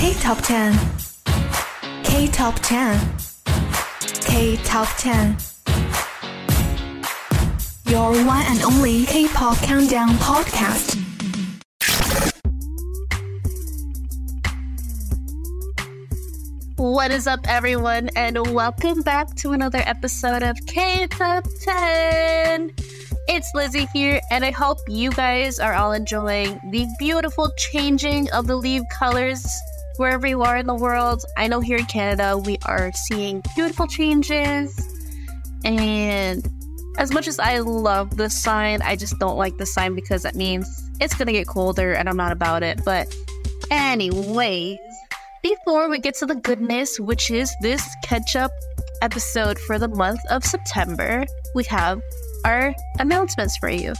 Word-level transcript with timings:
K 0.00 0.14
Top 0.14 0.38
10 0.38 0.72
K 2.04 2.26
Top 2.28 2.54
10 2.60 2.98
K 4.22 4.56
Top 4.64 4.88
10 4.96 5.36
Your 7.84 8.10
one 8.24 8.46
and 8.46 8.62
only 8.62 9.04
K-pop 9.04 9.58
countdown 9.58 10.08
podcast. 10.16 10.96
What 16.76 17.10
is 17.10 17.26
up, 17.26 17.40
everyone, 17.46 18.08
and 18.16 18.38
welcome 18.54 19.02
back 19.02 19.34
to 19.34 19.52
another 19.52 19.82
episode 19.84 20.42
of 20.42 20.56
K 20.66 21.08
Top 21.08 21.44
10. 21.60 22.72
It's 23.28 23.50
Lizzie 23.54 23.86
here, 23.92 24.22
and 24.30 24.46
I 24.46 24.50
hope 24.50 24.78
you 24.88 25.10
guys 25.10 25.58
are 25.60 25.74
all 25.74 25.92
enjoying 25.92 26.58
the 26.70 26.86
beautiful 26.98 27.52
changing 27.58 28.30
of 28.30 28.46
the 28.46 28.56
leaf 28.56 28.82
colors 28.90 29.46
wherever 30.00 30.26
you 30.26 30.40
are 30.40 30.56
in 30.56 30.66
the 30.66 30.74
world. 30.74 31.22
I 31.36 31.46
know 31.46 31.60
here 31.60 31.76
in 31.76 31.84
Canada, 31.84 32.38
we 32.38 32.56
are 32.64 32.90
seeing 32.92 33.42
beautiful 33.54 33.86
changes, 33.86 34.74
and 35.62 36.48
as 36.96 37.12
much 37.12 37.28
as 37.28 37.38
I 37.38 37.58
love 37.58 38.16
the 38.16 38.30
sign, 38.30 38.80
I 38.80 38.96
just 38.96 39.18
don't 39.18 39.36
like 39.36 39.58
the 39.58 39.66
sign 39.66 39.94
because 39.94 40.22
that 40.22 40.34
means 40.34 40.90
it's 41.02 41.14
gonna 41.14 41.32
get 41.32 41.46
colder, 41.46 41.92
and 41.92 42.08
I'm 42.08 42.16
not 42.16 42.32
about 42.32 42.62
it. 42.62 42.80
But, 42.82 43.14
anyways, 43.70 44.78
before 45.42 45.90
we 45.90 45.98
get 45.98 46.14
to 46.16 46.26
the 46.26 46.34
goodness, 46.34 46.98
which 46.98 47.30
is 47.30 47.54
this 47.60 47.86
catch 48.02 48.36
up 48.36 48.52
episode 49.02 49.58
for 49.58 49.78
the 49.78 49.88
month 49.88 50.20
of 50.30 50.44
September, 50.44 51.26
we 51.54 51.64
have 51.64 52.00
our 52.46 52.74
announcements 52.98 53.58
for 53.58 53.68
you. 53.68 53.92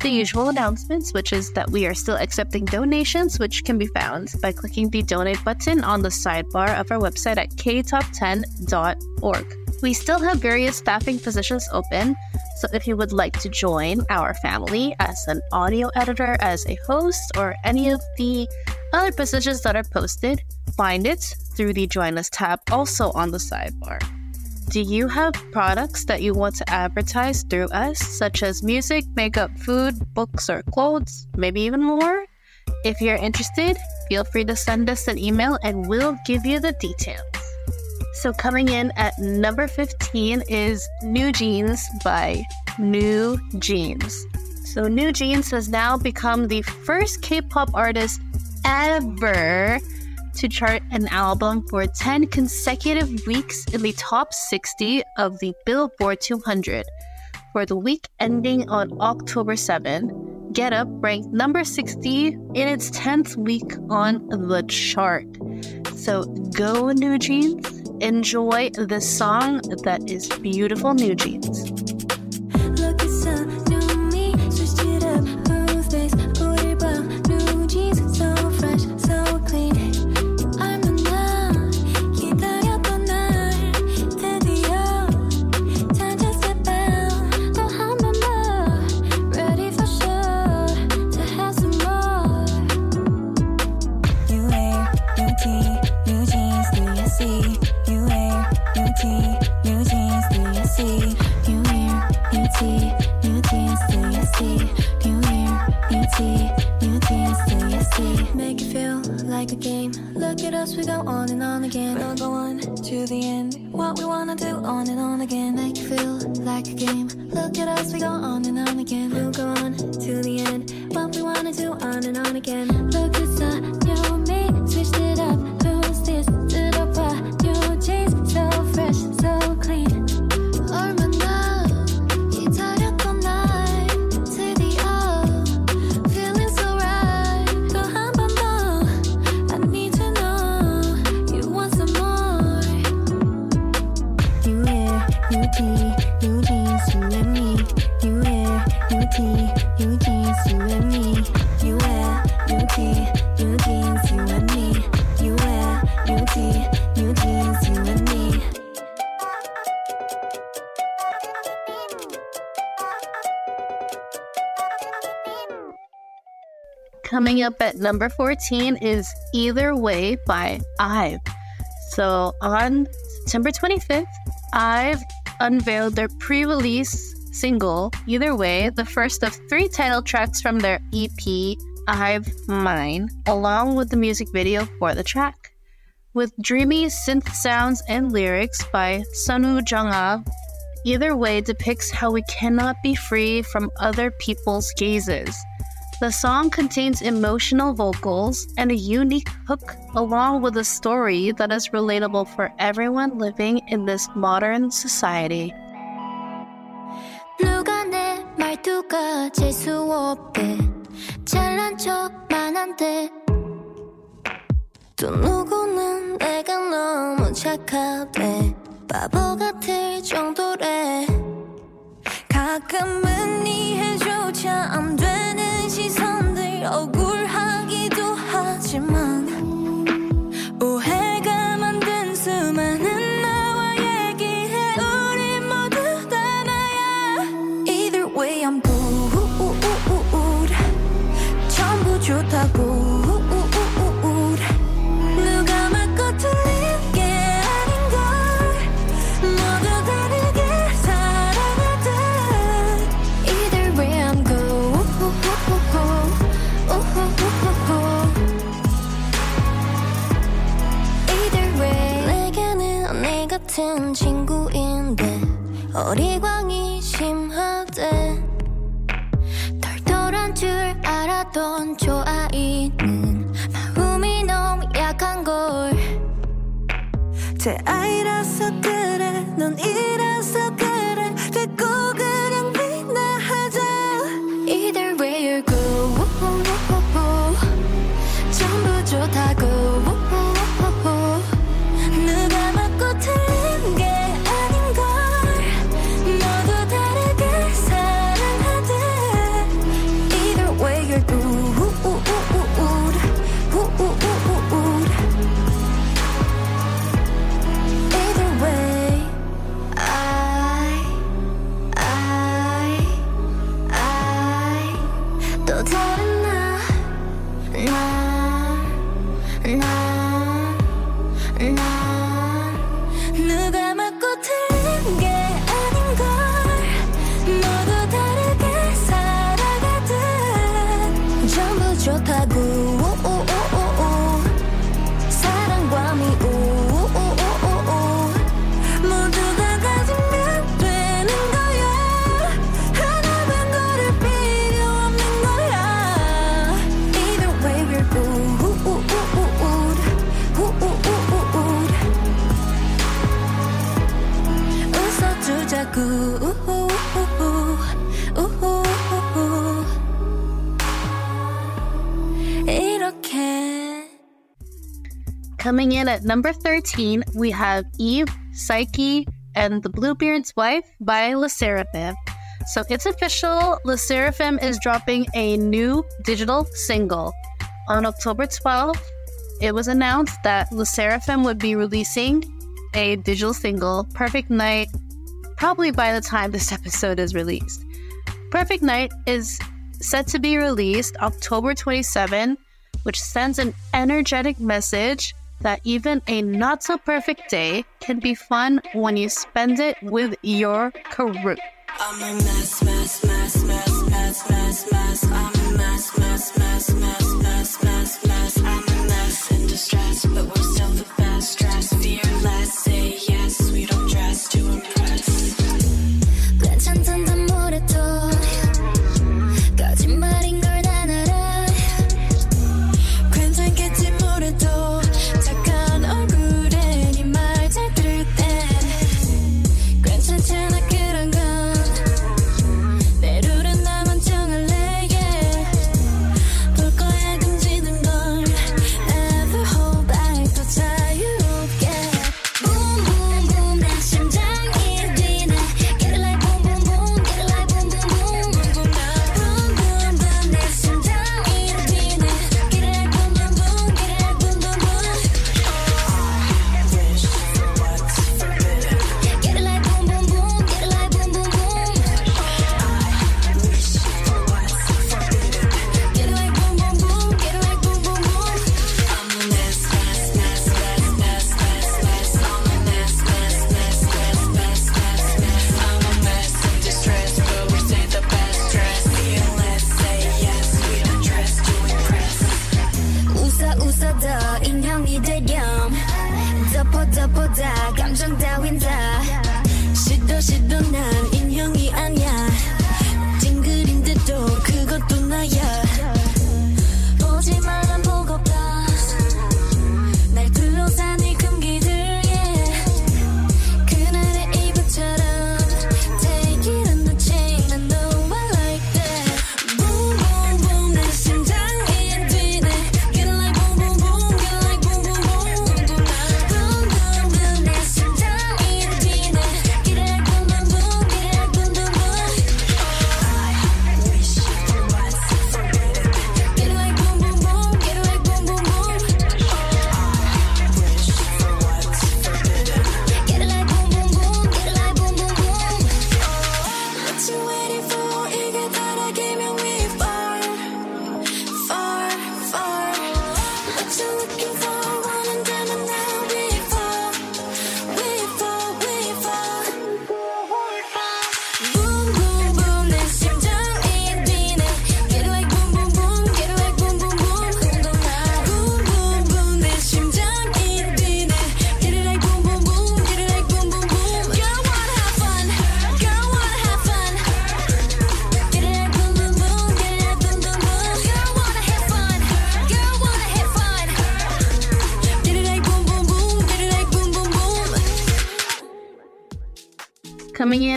The 0.00 0.10
usual 0.10 0.50
announcements, 0.50 1.14
which 1.14 1.32
is 1.32 1.52
that 1.54 1.70
we 1.70 1.86
are 1.86 1.94
still 1.94 2.16
accepting 2.16 2.66
donations, 2.66 3.38
which 3.38 3.64
can 3.64 3.78
be 3.78 3.86
found 3.88 4.34
by 4.42 4.52
clicking 4.52 4.90
the 4.90 5.02
donate 5.02 5.42
button 5.42 5.82
on 5.82 6.02
the 6.02 6.10
sidebar 6.10 6.78
of 6.78 6.90
our 6.90 6.98
website 6.98 7.38
at 7.38 7.48
ktop10.org. 7.50 9.54
We 9.82 9.94
still 9.94 10.20
have 10.20 10.38
various 10.38 10.76
staffing 10.76 11.18
positions 11.18 11.68
open, 11.72 12.14
so 12.58 12.68
if 12.72 12.86
you 12.86 12.96
would 12.96 13.12
like 13.12 13.38
to 13.40 13.48
join 13.48 14.02
our 14.10 14.34
family 14.34 14.94
as 15.00 15.26
an 15.28 15.40
audio 15.52 15.88
editor, 15.94 16.36
as 16.40 16.66
a 16.66 16.76
host, 16.86 17.32
or 17.36 17.56
any 17.64 17.90
of 17.90 18.02
the 18.16 18.48
other 18.92 19.12
positions 19.12 19.62
that 19.62 19.76
are 19.76 19.84
posted, 19.84 20.42
find 20.76 21.06
it 21.06 21.34
through 21.54 21.72
the 21.72 21.86
Join 21.86 22.18
Us 22.18 22.28
tab 22.30 22.60
also 22.70 23.12
on 23.12 23.30
the 23.30 23.38
sidebar. 23.38 24.15
Do 24.70 24.80
you 24.80 25.06
have 25.06 25.32
products 25.52 26.04
that 26.06 26.22
you 26.22 26.34
want 26.34 26.56
to 26.56 26.68
advertise 26.68 27.44
through 27.44 27.66
us, 27.66 28.00
such 28.00 28.42
as 28.42 28.64
music, 28.64 29.04
makeup, 29.14 29.56
food, 29.58 29.94
books, 30.12 30.50
or 30.50 30.62
clothes, 30.74 31.28
maybe 31.36 31.60
even 31.62 31.82
more? 31.82 32.26
If 32.84 33.00
you're 33.00 33.16
interested, 33.16 33.76
feel 34.08 34.24
free 34.24 34.44
to 34.44 34.56
send 34.56 34.90
us 34.90 35.06
an 35.06 35.18
email 35.18 35.56
and 35.62 35.88
we'll 35.88 36.18
give 36.26 36.44
you 36.44 36.58
the 36.58 36.72
details. 36.80 37.22
So, 38.14 38.32
coming 38.32 38.68
in 38.68 38.92
at 38.96 39.16
number 39.18 39.68
15 39.68 40.42
is 40.48 40.86
New 41.02 41.30
Jeans 41.30 41.80
by 42.02 42.42
New 42.78 43.38
Jeans. 43.60 44.26
So, 44.64 44.88
New 44.88 45.12
Jeans 45.12 45.50
has 45.52 45.68
now 45.68 45.96
become 45.96 46.48
the 46.48 46.62
first 46.62 47.22
K 47.22 47.40
pop 47.40 47.70
artist 47.72 48.20
ever 48.64 49.78
to 50.36 50.48
chart 50.48 50.82
an 50.90 51.08
album 51.08 51.66
for 51.68 51.86
10 51.86 52.26
consecutive 52.28 53.26
weeks 53.26 53.64
in 53.72 53.82
the 53.82 53.92
top 53.92 54.34
60 54.34 55.02
of 55.16 55.38
the 55.38 55.54
Billboard 55.64 56.20
200. 56.20 56.84
For 57.52 57.64
the 57.64 57.76
week 57.76 58.06
ending 58.20 58.68
on 58.68 58.92
October 59.00 59.56
7, 59.56 60.52
Get 60.52 60.72
Up 60.72 60.88
ranked 60.90 61.28
number 61.32 61.64
60 61.64 62.26
in 62.28 62.68
its 62.68 62.90
10th 62.90 63.36
week 63.36 63.72
on 63.90 64.26
the 64.28 64.62
chart. 64.68 65.26
So 65.94 66.24
go, 66.54 66.92
New 66.92 67.18
Jeans. 67.18 67.82
Enjoy 68.00 68.70
this 68.70 69.08
song 69.08 69.62
that 69.84 70.10
is 70.10 70.28
beautiful, 70.28 70.92
New 70.92 71.14
Jeans. 71.14 71.70
Look, 72.78 73.02
it's 73.02 73.24
a 73.24 73.46
new 73.70 73.96
me, 74.12 74.32
switched 74.50 74.84
it 74.84 75.02
up, 75.02 75.24
new 77.28 77.66
jeans, 77.66 78.05
like 109.46 109.52
a 109.52 109.62
game. 109.62 109.92
Look 110.14 110.40
at 110.42 110.54
us, 110.54 110.76
we 110.76 110.84
go 110.84 111.06
on 111.06 111.30
and 111.30 111.42
on 111.42 111.62
again. 111.62 111.96
We'll 111.98 112.16
go 112.16 112.32
on 112.32 112.58
to 112.58 113.06
the 113.06 113.20
end. 113.24 113.68
What 113.70 113.96
we 113.96 114.04
wanna 114.04 114.34
do, 114.34 114.56
on 114.56 114.88
and 114.88 114.98
on 114.98 115.20
again. 115.20 115.54
Make 115.54 115.76
you 115.78 115.84
feel 115.88 116.18
like 116.42 116.66
a 116.66 116.74
game. 116.74 117.06
Look 117.30 117.56
at 117.58 117.68
us, 117.68 117.92
we 117.92 118.00
go 118.00 118.08
on 118.08 118.44
and 118.44 118.58
on 118.58 118.80
again. 118.80 119.10
We'll 119.10 119.30
go 119.30 119.46
on 119.46 119.76
to 119.76 120.22
the 120.22 120.40
end. 120.40 120.72
What 120.92 121.14
we 121.14 121.22
wanna 121.22 121.52
do, 121.52 121.72
on 121.74 122.04
and 122.04 122.18
on 122.18 122.34
again. 122.34 122.90
Look, 122.90 123.12
it's 123.16 123.40
a 123.40 123.60
new 123.60 124.18
me. 124.26 124.68
Switched 124.68 124.98
it 125.00 125.20
up. 125.20 125.38
Who's 125.62 126.02
this? 126.02 126.26
Did 126.52 126.74
up 126.76 126.96
a 126.96 127.14
new 127.44 127.80
jeans, 127.80 128.32
so 128.32 128.50
fresh. 128.74 129.15
Up 167.46 167.62
at 167.62 167.76
number 167.76 168.08
14 168.08 168.76
is 168.78 169.08
Either 169.32 169.76
Way 169.76 170.16
by 170.26 170.60
IVE. 170.80 171.20
So 171.90 172.32
on 172.42 172.88
September 173.20 173.50
25th, 173.50 174.06
IVE 174.52 175.00
unveiled 175.38 175.94
their 175.94 176.08
pre 176.18 176.44
release 176.44 177.14
single, 177.30 177.92
Either 178.08 178.34
Way, 178.34 178.70
the 178.70 178.84
first 178.84 179.22
of 179.22 179.38
three 179.48 179.68
title 179.68 180.02
tracks 180.02 180.40
from 180.42 180.58
their 180.58 180.80
EP, 180.92 181.56
I've 181.86 182.26
Mine, 182.48 183.08
along 183.26 183.76
with 183.76 183.90
the 183.90 183.96
music 183.96 184.28
video 184.32 184.66
for 184.80 184.96
the 184.96 185.04
track. 185.04 185.52
With 186.14 186.32
dreamy 186.40 186.86
synth 186.86 187.32
sounds 187.32 187.80
and 187.88 188.10
lyrics 188.10 188.64
by 188.72 189.04
Sunu 189.14 189.62
Jung-ah, 189.70 190.24
either 190.84 191.14
way 191.14 191.42
depicts 191.42 191.92
how 191.92 192.10
we 192.10 192.22
cannot 192.22 192.74
be 192.82 192.96
free 192.96 193.42
from 193.42 193.70
other 193.78 194.10
people's 194.18 194.72
gazes. 194.76 195.36
The 196.01 196.09
song 196.09 196.49
contains 196.49 197.03
emotional 197.03 197.73
vocals 197.73 198.47
and 198.57 198.71
a 198.71 198.75
unique 198.75 199.29
hook, 199.47 199.75
along 199.95 200.41
with 200.41 200.57
a 200.57 200.63
story 200.63 201.31
that 201.37 201.51
is 201.51 201.69
relatable 201.69 202.27
for 202.35 202.51
everyone 202.57 203.19
living 203.19 203.61
in 203.67 203.85
this 203.85 204.09
modern 204.15 204.71
society. 204.71 205.53
누가 207.39 207.83
내 207.83 208.23
말투가 208.37 209.29
재수 209.29 209.91
없대 209.91 210.57
잘난 211.25 211.77
척만 211.77 212.57
한대 212.57 213.09
또 214.95 215.09
누구는 215.09 216.17
내가 216.17 216.57
너무 216.57 217.31
착하대 217.31 218.55
바보 218.87 219.35
같을 219.37 220.01
정도래 220.03 221.05
가끔은 222.46 223.44
이해조차 223.44 224.52
안 224.70 224.94
되는 224.94 225.68
시선들 225.68 226.64
억울하기도 226.64 228.02
하지만 228.14 229.45
같은 263.56 263.94
친구인데 263.94 265.18
어리광이 265.72 266.78
심하대. 266.82 268.22
털털한 269.62 270.34
줄 270.34 270.50
알았던 270.84 271.78
저 271.78 272.04
아이는 272.06 273.32
마음이 273.74 274.24
너무 274.24 274.62
약한 274.76 275.24
걸. 275.24 275.72
제 277.38 277.56
아이라서 277.64 278.60
그래 278.60 279.24
넌 279.38 279.58
이라서 279.58 280.54
그래 280.54 280.65
Coming 365.56 365.72
in 365.72 365.88
at 365.88 366.04
number 366.04 366.34
13, 366.34 367.02
we 367.14 367.30
have 367.30 367.64
Eve, 367.78 368.08
Psyche, 368.34 369.08
and 369.34 369.62
the 369.62 369.70
Bluebeard's 369.70 370.36
Wife 370.36 370.70
by 370.82 371.14
LE 371.14 371.28
SSERAFIM. 371.28 371.94
So 372.48 372.62
it's 372.68 372.84
official, 372.84 373.58
LE 373.64 373.76
SSERAFIM 373.76 374.42
is 374.42 374.58
dropping 374.62 375.06
a 375.14 375.38
new 375.38 375.82
digital 376.04 376.44
single. 376.44 377.10
On 377.70 377.86
October 377.86 378.26
12th, 378.26 378.82
it 379.40 379.54
was 379.54 379.66
announced 379.68 380.22
that 380.24 380.52
LE 380.52 380.64
SSERAFIM 380.64 381.24
would 381.24 381.38
be 381.38 381.54
releasing 381.54 382.22
a 382.74 382.96
digital 382.96 383.32
single, 383.32 383.88
Perfect 383.94 384.28
Night, 384.28 384.68
probably 385.38 385.70
by 385.70 385.94
the 385.94 386.02
time 386.02 386.32
this 386.32 386.52
episode 386.58 386.98
is 387.00 387.14
released. 387.14 387.64
Perfect 388.30 388.62
Night 388.62 388.92
is 389.06 389.40
set 389.80 390.06
to 390.08 390.18
be 390.18 390.36
released 390.36 390.98
October 390.98 391.54
27, 391.54 392.36
which 392.82 393.00
sends 393.00 393.38
an 393.38 393.54
energetic 393.72 394.38
message 394.38 395.14
that 395.40 395.60
even 395.64 396.02
a 396.06 396.22
not 396.22 396.62
so 396.62 396.78
perfect 396.78 397.28
day 397.30 397.64
can 397.80 398.00
be 398.00 398.14
fun 398.14 398.60
when 398.74 398.96
you 398.96 399.08
spend 399.08 399.60
it 399.60 399.76
with 399.82 400.14
your 400.22 400.70
crew. 400.84 401.12
But 410.16 410.24
we're 410.24 410.42
still 410.42 410.70
the 410.70 410.86
best. 410.96 411.38
Fearless, 411.82 412.58
say 412.58 412.98
yes. 413.08 413.50
We 413.50 413.66
don't 413.66 413.90
dress 413.90 414.28
to 414.28 414.38
impress. 414.38 414.75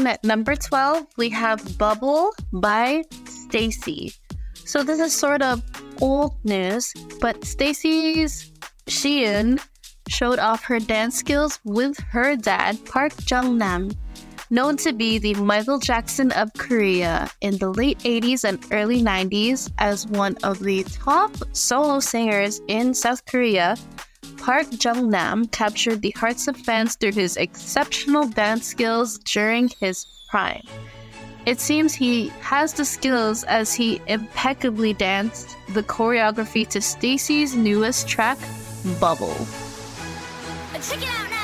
at 0.10 0.24
number 0.24 0.56
12, 0.56 1.06
we 1.18 1.30
have 1.30 1.78
Bubble 1.78 2.34
by 2.52 3.04
STAYC. 3.26 4.18
So 4.66 4.82
this 4.82 5.00
is 5.00 5.14
sort 5.14 5.44
of 5.44 5.62
old 6.02 6.34
news, 6.44 6.92
but 7.22 7.42
STAYC's 7.42 8.52
Sieun 8.88 9.62
showed 10.08 10.40
off 10.40 10.64
her 10.64 10.80
dance 10.80 11.16
skills 11.16 11.60
with 11.64 12.00
her 12.10 12.36
dad, 12.36 12.84
Park 12.86 13.14
Jung-nam, 13.30 13.92
known 14.50 14.78
to 14.78 14.94
be 14.94 15.20
the 15.20 15.36
Michael 15.36 15.78
Jackson 15.78 16.32
of 16.32 16.52
Korea 16.58 17.30
in 17.42 17.60
the 17.60 17.70
late 17.70 18.00
80s 18.00 18.44
and 18.46 18.58
early 18.72 19.04
90s 19.04 19.72
as 19.78 20.08
one 20.08 20.36
of 20.42 20.58
the 20.58 20.84
top 20.86 21.30
solo 21.54 22.00
singers 22.00 22.62
in 22.68 22.96
South 22.96 23.24
Korea. 23.26 23.78
Park 24.38 24.68
Jung 24.84 25.10
Nam 25.10 25.46
captured 25.48 26.02
the 26.02 26.12
hearts 26.12 26.48
of 26.48 26.58
fans 26.58 26.96
through 26.96 27.14
his 27.14 27.38
exceptional 27.38 28.28
dance 28.28 28.66
skills 28.66 29.20
during 29.20 29.70
his 29.80 30.06
prime. 30.30 30.64
It 31.46 31.60
seems 31.60 31.94
he 31.94 32.30
has 32.42 32.74
the 32.74 32.86
skills 32.86 33.44
as 33.46 33.74
he 33.74 34.02
impeccably 34.08 34.94
danced 34.94 35.56
the 35.70 35.84
choreography 35.84 36.68
to 36.70 36.80
STAYC's 36.80 37.56
newest 37.56 38.08
track, 38.08 38.38
Bubble. 39.00 39.36
Check 40.82 41.02
it 41.02 41.08
out 41.08 41.30
now! 41.30 41.40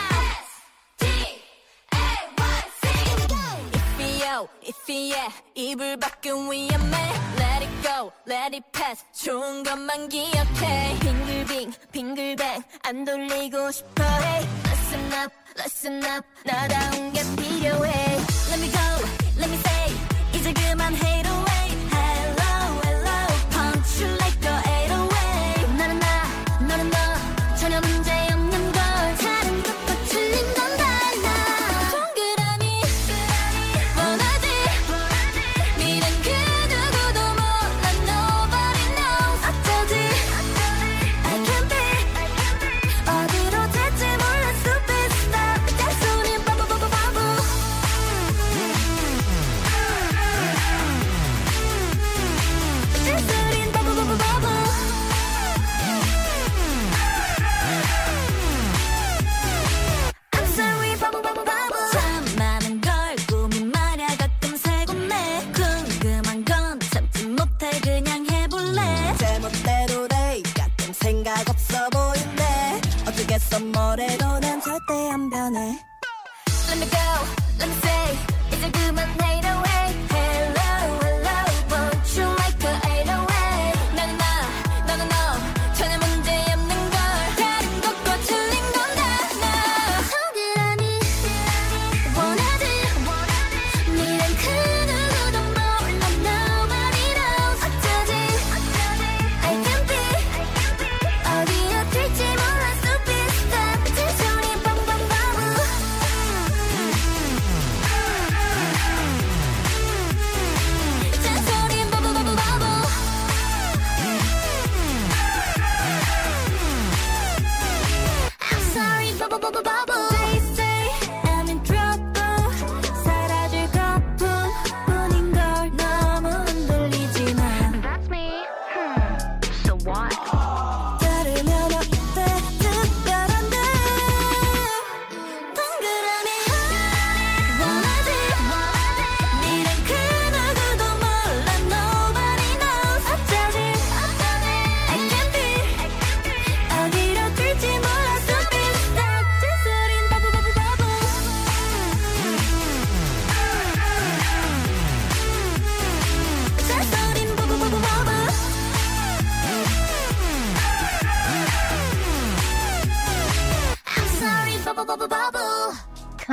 go 7.86 8.12
let 8.26 8.56
it 8.56 8.66
pass 8.72 9.06
좋은 9.14 9.62
것만 9.62 10.10
기억해 10.10 10.98
빙글빙 11.02 11.72
빙글뱅 11.92 12.64
안 12.82 13.06
돌리고 13.06 13.72
싶어 13.72 14.04
hey 14.04 14.48
listen 14.66 15.14
up 15.14 15.34
listen 15.60 16.04
up 16.04 16.26
나다운 16.44 17.14
게 17.14 17.22
필요해 17.36 17.94
let 18.50 18.60
me 18.60 18.72
go 18.72 18.88
let 19.38 19.50
me 19.52 19.58
say 19.58 19.94
이제 20.34 20.52
그만 20.54 20.94
hate 20.96 21.30
away 21.30 21.68
hello 21.94 22.82
hello 22.86 23.28
punch 23.52 24.02
you 24.02 24.10
like 24.18 24.45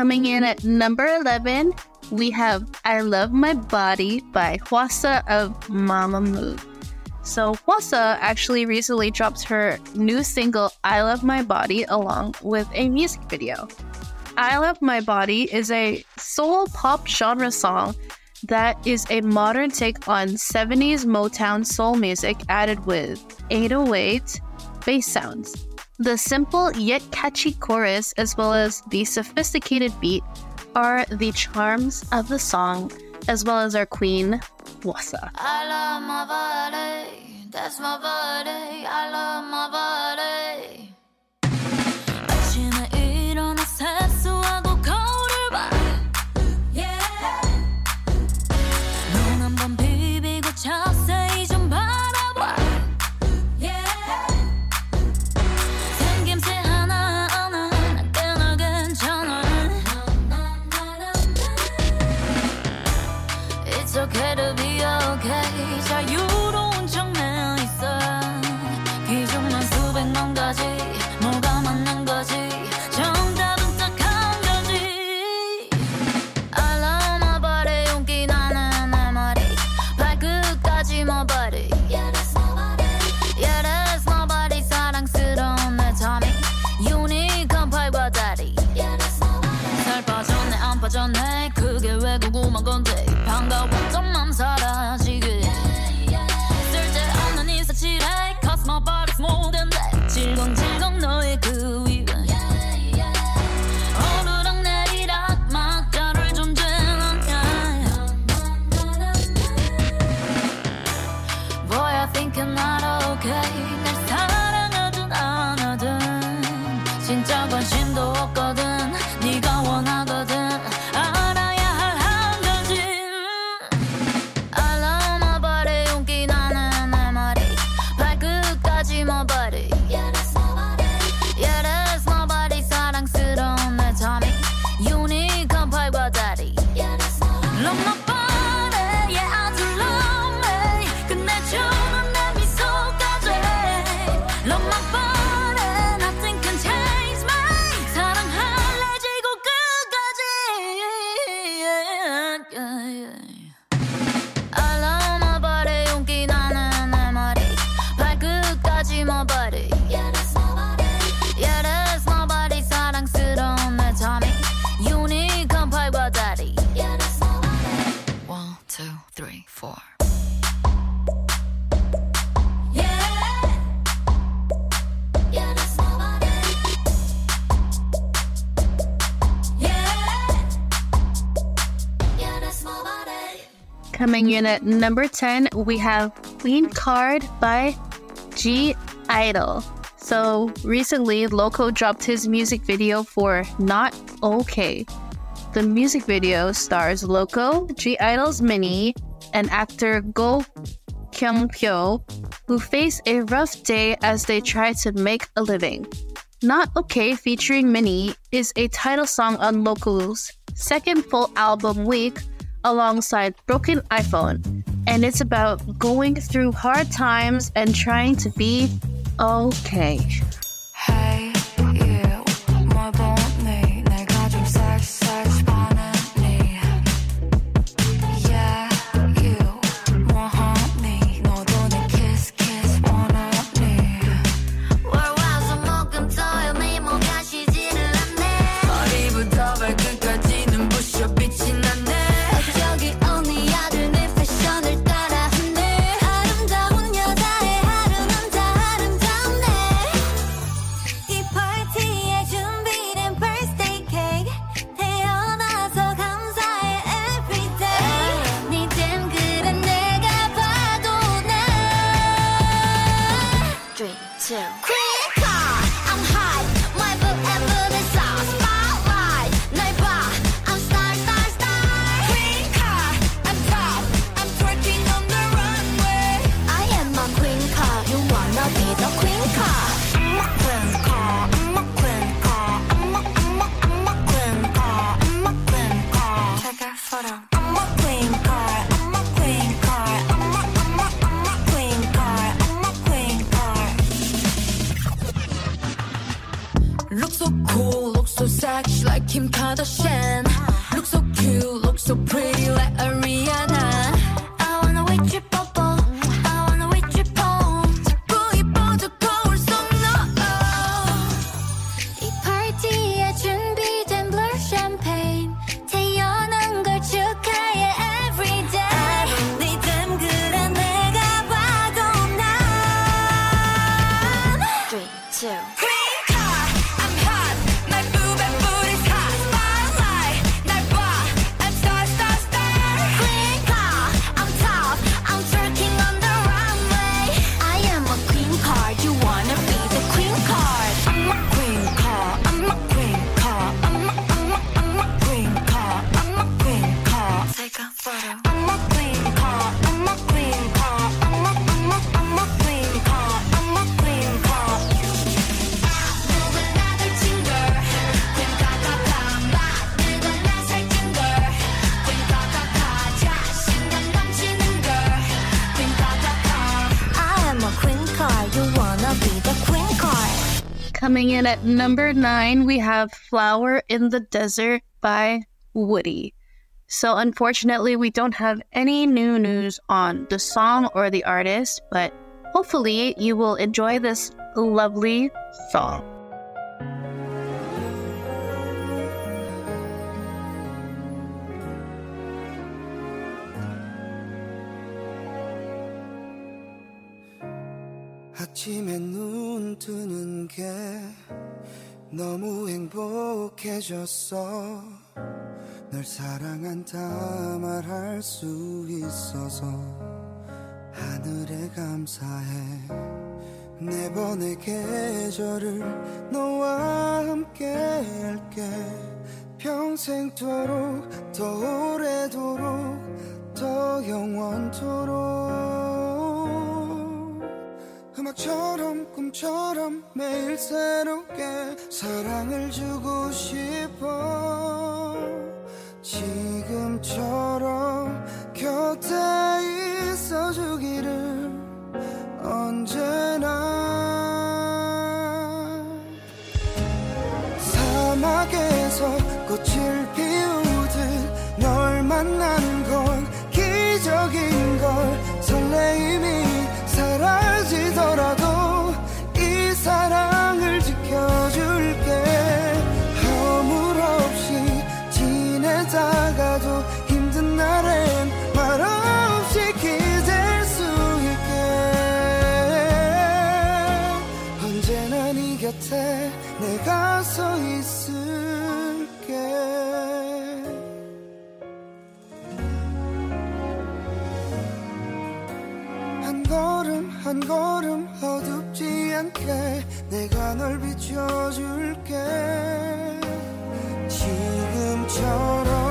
Coming 0.02 0.26
in 0.26 0.42
at 0.42 0.64
number 0.64 1.06
11, 1.06 1.75
we 2.11 2.28
have 2.32 2.68
I 2.85 3.02
Love 3.02 3.32
My 3.32 3.54
Body 3.54 4.21
by 4.32 4.59
Hwasa 4.59 5.23
of 5.28 5.56
Mamamoo. 5.68 6.59
So 7.23 7.54
Hwasa 7.54 8.18
actually 8.18 8.66
recently 8.66 9.12
dropped 9.12 9.44
her 9.44 9.78
new 9.94 10.25
single 10.25 10.73
I 10.82 11.02
Love 11.02 11.23
My 11.23 11.44
Body 11.44 11.85
along 11.85 12.35
with 12.42 12.68
a 12.75 12.88
music 12.88 13.23
video. 13.30 13.68
I 14.37 14.59
Love 14.59 14.82
My 14.82 15.00
Body 15.00 15.44
is 15.54 15.71
a 15.71 16.04
soul 16.16 16.66
pop 16.75 17.06
genre 17.06 17.52
song 17.52 17.94
that 18.49 18.85
is 18.85 19.06
a 19.09 19.21
modern 19.21 19.71
take 19.71 20.09
on 20.09 20.30
70s 20.30 21.06
Motown 21.06 21.64
soul 21.64 21.94
music 21.94 22.38
added 22.49 22.85
with 22.87 23.23
808 23.50 24.40
bass 24.85 25.06
sounds. 25.06 25.72
The 26.02 26.18
simple 26.18 26.73
yet 26.73 27.00
catchy 27.12 27.52
chorus, 27.52 28.12
as 28.14 28.37
well 28.37 28.52
as 28.52 28.82
the 28.88 29.04
sophisticated 29.04 29.92
beat, 30.00 30.25
are 30.75 31.04
the 31.04 31.30
charms 31.30 32.04
of 32.11 32.26
the 32.26 32.40
song, 32.40 32.90
as 33.28 33.44
well 33.44 33.61
as 33.61 33.76
our 33.76 33.87
queen, 33.87 34.40
Hwasa. 34.80 35.30
I 35.37 35.68
love 35.68 36.02
my 36.02 36.26
body, 36.26 37.47
that's 37.50 37.78
my 37.78 37.99
body, 38.02 38.85
I 38.85 39.11
love 39.14 39.44
my 39.49 39.71
body. 39.71 40.92
unit 184.33 184.62
number 184.62 185.07
10, 185.07 185.49
we 185.55 185.77
have 185.77 186.14
Queen 186.40 186.68
Card 186.71 187.23
by 187.38 187.77
G 188.35 188.75
Idol. 189.09 189.62
So 189.97 190.53
recently, 190.64 191.27
Loco 191.27 191.71
dropped 191.71 192.03
his 192.03 192.27
music 192.27 192.62
video 192.62 193.03
for 193.03 193.45
Not 193.59 193.95
Okay. 194.23 194.87
The 195.53 195.62
music 195.62 196.05
video 196.05 196.51
stars 196.53 197.05
Loco, 197.05 197.68
G 197.77 197.99
Idol's 198.01 198.40
Minnie, 198.40 198.95
and 199.35 199.51
actor 199.51 200.01
Go 200.01 200.45
Kyung 201.12 201.49
Pyo, 201.49 202.03
who 202.49 202.59
face 202.59 203.03
a 203.05 203.21
rough 203.29 203.62
day 203.64 203.97
as 204.03 204.25
they 204.25 204.40
try 204.40 204.73
to 204.81 204.92
make 204.92 205.29
a 205.37 205.42
living. 205.42 205.87
Not 206.42 206.71
Okay 206.75 207.14
featuring 207.14 207.71
Minnie 207.71 208.14
is 208.33 208.53
a 208.57 208.68
title 208.68 209.07
song 209.07 209.37
on 209.37 209.62
Loco's 209.62 210.33
second 210.55 211.05
full 211.05 211.31
album 211.37 211.85
week 211.85 212.18
alongside 212.64 213.35
Broken 213.46 213.81
iPhone, 213.90 214.64
and 214.87 215.05
it's 215.05 215.20
about 215.20 215.79
going 215.79 216.16
through 216.16 216.53
hard 216.53 216.90
times 216.90 217.53
and 217.55 217.75
trying 217.75 218.16
to 218.16 218.31
be 218.31 218.68
okay. 219.20 219.98
Hey. 220.75 221.33
Coming 370.83 371.11
in 371.11 371.27
at 371.27 371.45
number 371.45 371.92
nine, 371.92 372.45
we 372.45 372.59
have 372.59 372.90
Flower 372.90 373.62
in 373.68 373.90
the 373.90 374.01
Desert 374.01 374.62
by 374.81 375.21
Woody. 375.55 376.12
So, 376.66 376.97
unfortunately, 376.97 377.77
we 377.77 377.90
don't 377.90 378.16
have 378.16 378.42
any 378.53 378.85
new 378.85 379.16
news 379.16 379.61
on 379.68 380.09
the 380.11 380.18
song 380.18 380.68
or 380.75 380.90
the 380.90 381.05
artist, 381.05 381.62
but 381.71 381.95
hopefully, 382.33 382.97
you 382.99 383.16
will 383.16 383.37
enjoy 383.37 383.79
this 383.79 384.11
lovely 384.35 385.12
song. 385.53 385.91
아침에 398.14 398.79
눈 398.79 399.59
뜨는 399.59 400.29
게 400.29 400.44
너무 401.90 402.48
행복해졌어. 402.48 404.16
널 405.70 405.83
사랑한다 405.83 407.38
말할 407.38 408.03
수 408.03 408.66
있어서 408.68 409.46
하늘에 410.72 411.48
감사해. 411.57 412.68
네 413.61 413.90
번의 413.92 414.38
계절을 414.38 416.11
너와 416.11 417.09
함께 417.09 417.46
할게. 417.46 418.42
평생토록 419.38 421.12
더 421.12 421.72
오래도록 421.75 423.35
더 423.35 423.88
영원토록. 423.88 425.82
음악처럼 427.98 428.90
꿈처럼 428.94 429.85
매일 429.92 430.38
새롭게 430.38 431.22
사랑을 431.70 432.50
주고 432.50 433.12
싶어. 433.12 434.96
지금처럼 435.83 437.42
곁에 438.33 438.96
있어주기를 439.92 441.31
언제나 442.22 443.28
사막에서 447.38 448.87
꽃을 449.26 449.92
피우듯 449.94 451.40
널 451.40 451.83
만난 451.83 452.52
한 487.12 487.20
걸음 487.20 487.87
어둡지 488.03 488.94
않게 488.94 489.64
내가 489.90 490.33
널 490.33 490.59
비춰줄게. 490.59 491.92
지금처럼 493.87 495.62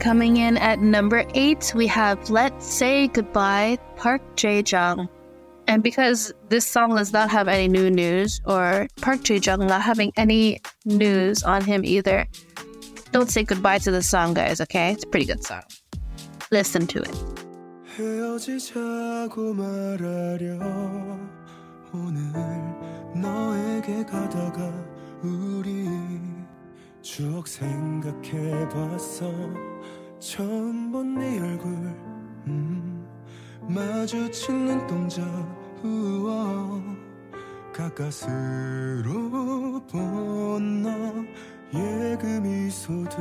Coming 0.00 0.38
in 0.38 0.56
at 0.56 0.80
number 0.80 1.26
eight, 1.34 1.72
we 1.76 1.86
have 1.88 2.30
Let's 2.30 2.64
Say 2.66 3.08
Goodbye, 3.08 3.76
Parc 3.96 4.22
Jae 4.34 4.64
Jung. 4.66 5.10
And 5.68 5.82
because 5.82 6.32
this 6.48 6.64
song 6.66 6.96
does 6.96 7.12
not 7.12 7.28
have 7.28 7.48
any 7.48 7.68
new 7.68 7.90
news, 7.90 8.40
or 8.46 8.88
Parc 9.02 9.20
Jae 9.20 9.44
Jung 9.44 9.66
not 9.66 9.82
having 9.82 10.10
any 10.16 10.62
news 10.86 11.42
on 11.42 11.62
him 11.62 11.84
either, 11.84 12.26
don't 13.12 13.30
say 13.30 13.42
goodbye 13.44 13.76
to 13.80 13.90
the 13.90 14.02
song, 14.02 14.32
guys, 14.32 14.62
okay? 14.62 14.92
It's 14.92 15.04
a 15.04 15.06
pretty 15.06 15.26
good 15.26 15.44
song. 15.44 15.64
Listen 16.50 16.86
to 16.86 17.02
it. 17.02 17.14
헤어지자고 17.98 19.52
말하려 19.52 20.58
오늘 21.92 22.32
너에게 23.14 24.02
가다가 24.06 24.72
우리 25.22 25.86
추억 27.02 27.46
생각해봤어 27.46 29.30
처음 30.20 30.92
본 30.92 31.14
네 31.14 31.40
얼굴 31.40 31.72
음, 32.46 33.06
마주친 33.62 34.66
눈동자 34.66 35.22
우와 35.82 36.78
가까스로 37.72 39.10
본 39.90 40.82
너의 40.82 42.18
그 42.18 42.26
미소들 42.26 43.16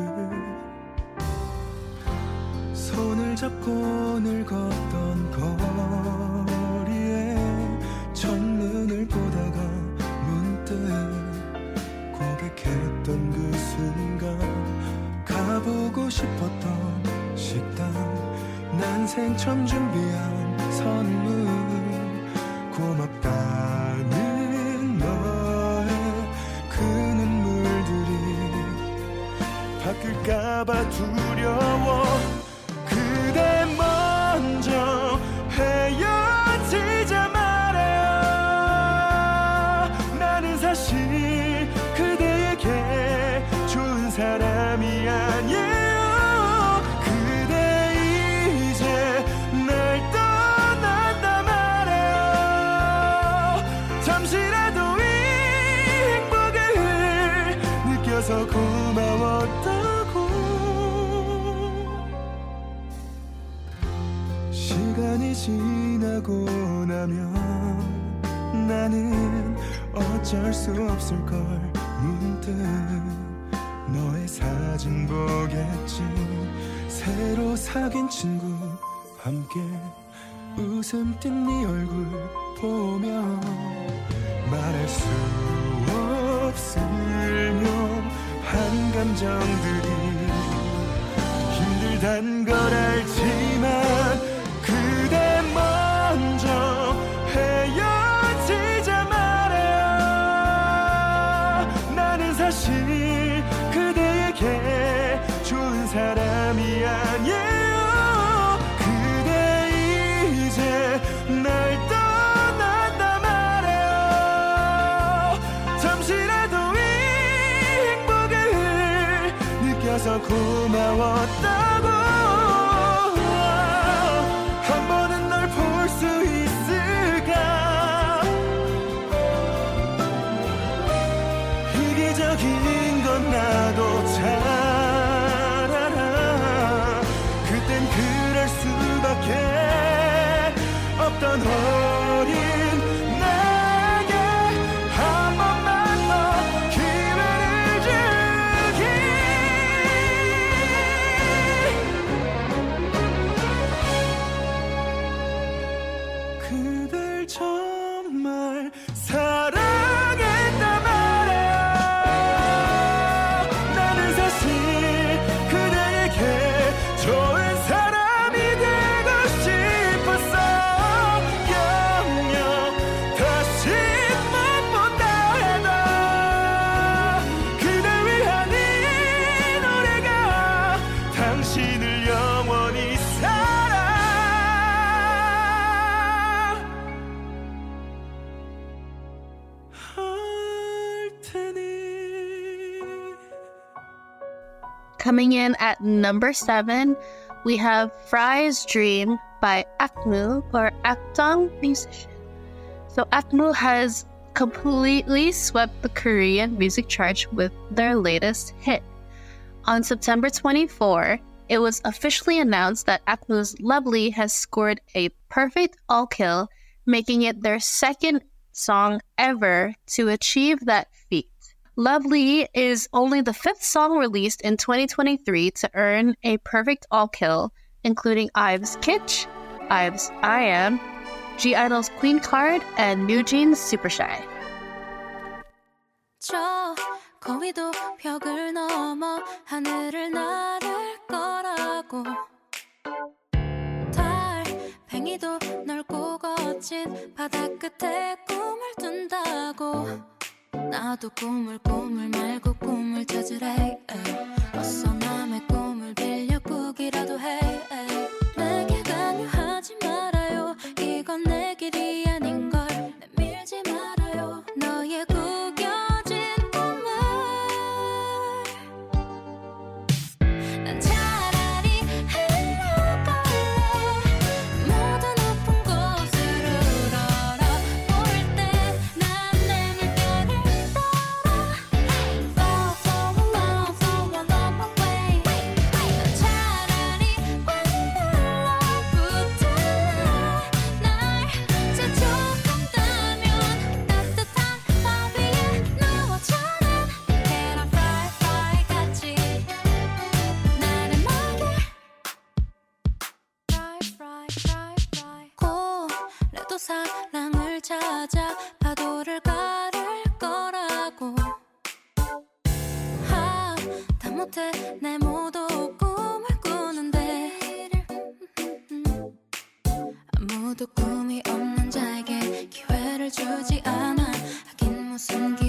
손을 2.73 3.33
잡고 3.37 3.69
늙었던 4.19 5.31
거리에 6.85 7.35
첫눈을 8.13 9.07
보다가 9.07 9.61
문득 10.27 10.75
고백했던 12.11 13.28
가보고 15.69 16.09
싶었던 16.09 17.35
식당. 17.35 17.93
난 18.79 19.05
생처음 19.07 19.65
준비한 19.65 20.71
선물. 20.71 21.47
고맙다는 22.75 24.07
너의 24.97 25.89
그 26.69 26.81
눈물들이 26.81 28.09
바뀔까봐 29.83 30.89
두려워. 30.89 32.03
그대 32.87 33.65
먼 33.77 33.88
지나고 66.19 66.45
나면 66.85 67.33
나는 68.67 69.55
어쩔 69.93 70.53
수 70.53 70.71
없을 70.71 71.17
걸. 71.25 71.39
문득 72.01 72.51
너의 73.87 74.27
사진 74.27 75.07
보겠지. 75.07 76.03
새로 76.87 77.55
사귄 77.55 78.09
친구 78.09 78.53
함께 79.21 79.59
웃음 80.57 81.15
띤 81.19 81.45
네 81.45 81.65
얼굴 81.65 82.05
보며 82.59 83.09
말할 84.51 84.87
수 84.87 85.07
없을 85.87 86.81
묘한 87.53 88.91
감정들이 88.91 89.89
힘들단 91.53 92.45
걸 92.45 92.55
알지 92.55 93.21
Coming 195.09 195.31
in 195.31 195.55
at 195.57 195.81
number 195.81 196.33
seven, 196.33 196.95
we 197.43 197.57
have 197.57 197.91
Fry's 198.05 198.63
Dream 198.63 199.17
by 199.41 199.65
Akmu 199.79 200.43
or 200.53 200.69
Akdong 200.85 201.49
Musician. 201.63 202.11
So 202.89 203.05
Akmu 203.05 203.55
has 203.55 204.05
completely 204.35 205.31
swept 205.31 205.81
the 205.81 205.89
Korean 205.89 206.55
music 206.59 206.87
chart 206.87 207.25
with 207.33 207.51
their 207.71 207.95
latest 207.95 208.53
hit. 208.59 208.83
On 209.65 209.81
September 209.81 210.29
24, 210.29 211.19
it 211.49 211.57
was 211.57 211.81
officially 211.85 212.39
announced 212.39 212.85
that 212.85 213.03
Akmu's 213.07 213.59
Lovely 213.59 214.11
has 214.11 214.31
scored 214.31 214.79
a 214.93 215.09
perfect 215.27 215.75
all 215.89 216.05
kill, 216.05 216.49
making 216.85 217.23
it 217.23 217.41
their 217.41 217.59
second 217.59 218.21
song 218.51 219.01
ever 219.17 219.73
to 219.87 220.09
achieve 220.09 220.59
that. 220.67 220.87
Lovely 221.79 222.45
is 222.53 222.89
only 222.91 223.21
the 223.21 223.31
fifth 223.31 223.63
song 223.63 223.97
released 223.97 224.41
in 224.41 224.57
2023 224.57 225.51
to 225.63 225.69
earn 225.73 226.13
a 226.25 226.35
perfect 226.39 226.85
all 226.91 227.07
kill, 227.07 227.53
including 227.85 228.29
IVE's 228.35 228.75
Kitsch, 228.81 229.25
IVE's 229.69 230.11
I 230.21 230.41
Am, 230.41 230.77
(G)I-DLE's 231.37 231.87
Queen 231.97 232.19
Card, 232.19 232.61
and 232.75 233.07
New 233.07 233.23
Jeans 233.23 233.57
Super 233.57 233.87
Shy. 233.87 234.21
거위도 237.21 237.71
벽을 237.97 238.53
넘어 238.53 239.23
하늘을 239.45 240.11
거라고 241.07 242.03
넓고 245.65 246.17
거친 246.17 247.13
바다 247.15 247.47
끝에 247.57 248.17
꿈을 248.27 248.75
둔다고 248.77 250.18
나도 250.69 251.09
꿈을 251.09 251.57
꿈을 251.59 252.09
말고 252.09 252.53
꿈을 252.53 253.05
찾으래. 253.05 253.79
어서 254.55 254.93
남의 254.93 255.47
꿈을 255.47 255.93
빌려 255.95 256.37
꾸기라도 256.39 257.19
해 257.19 257.39
못해. 314.19 314.51
내 314.81 314.97
모두 314.97 315.47
꿈을 315.77 316.25
꾸는데. 316.43 317.31
아무도 320.17 320.67
꿈이 320.75 321.21
없는 321.25 321.71
자에게 321.71 322.49
기회를 322.49 323.09
주지 323.09 323.61
않아. 323.63 324.11
하긴 324.47 324.89
무슨 324.89 325.37
기 325.37 325.48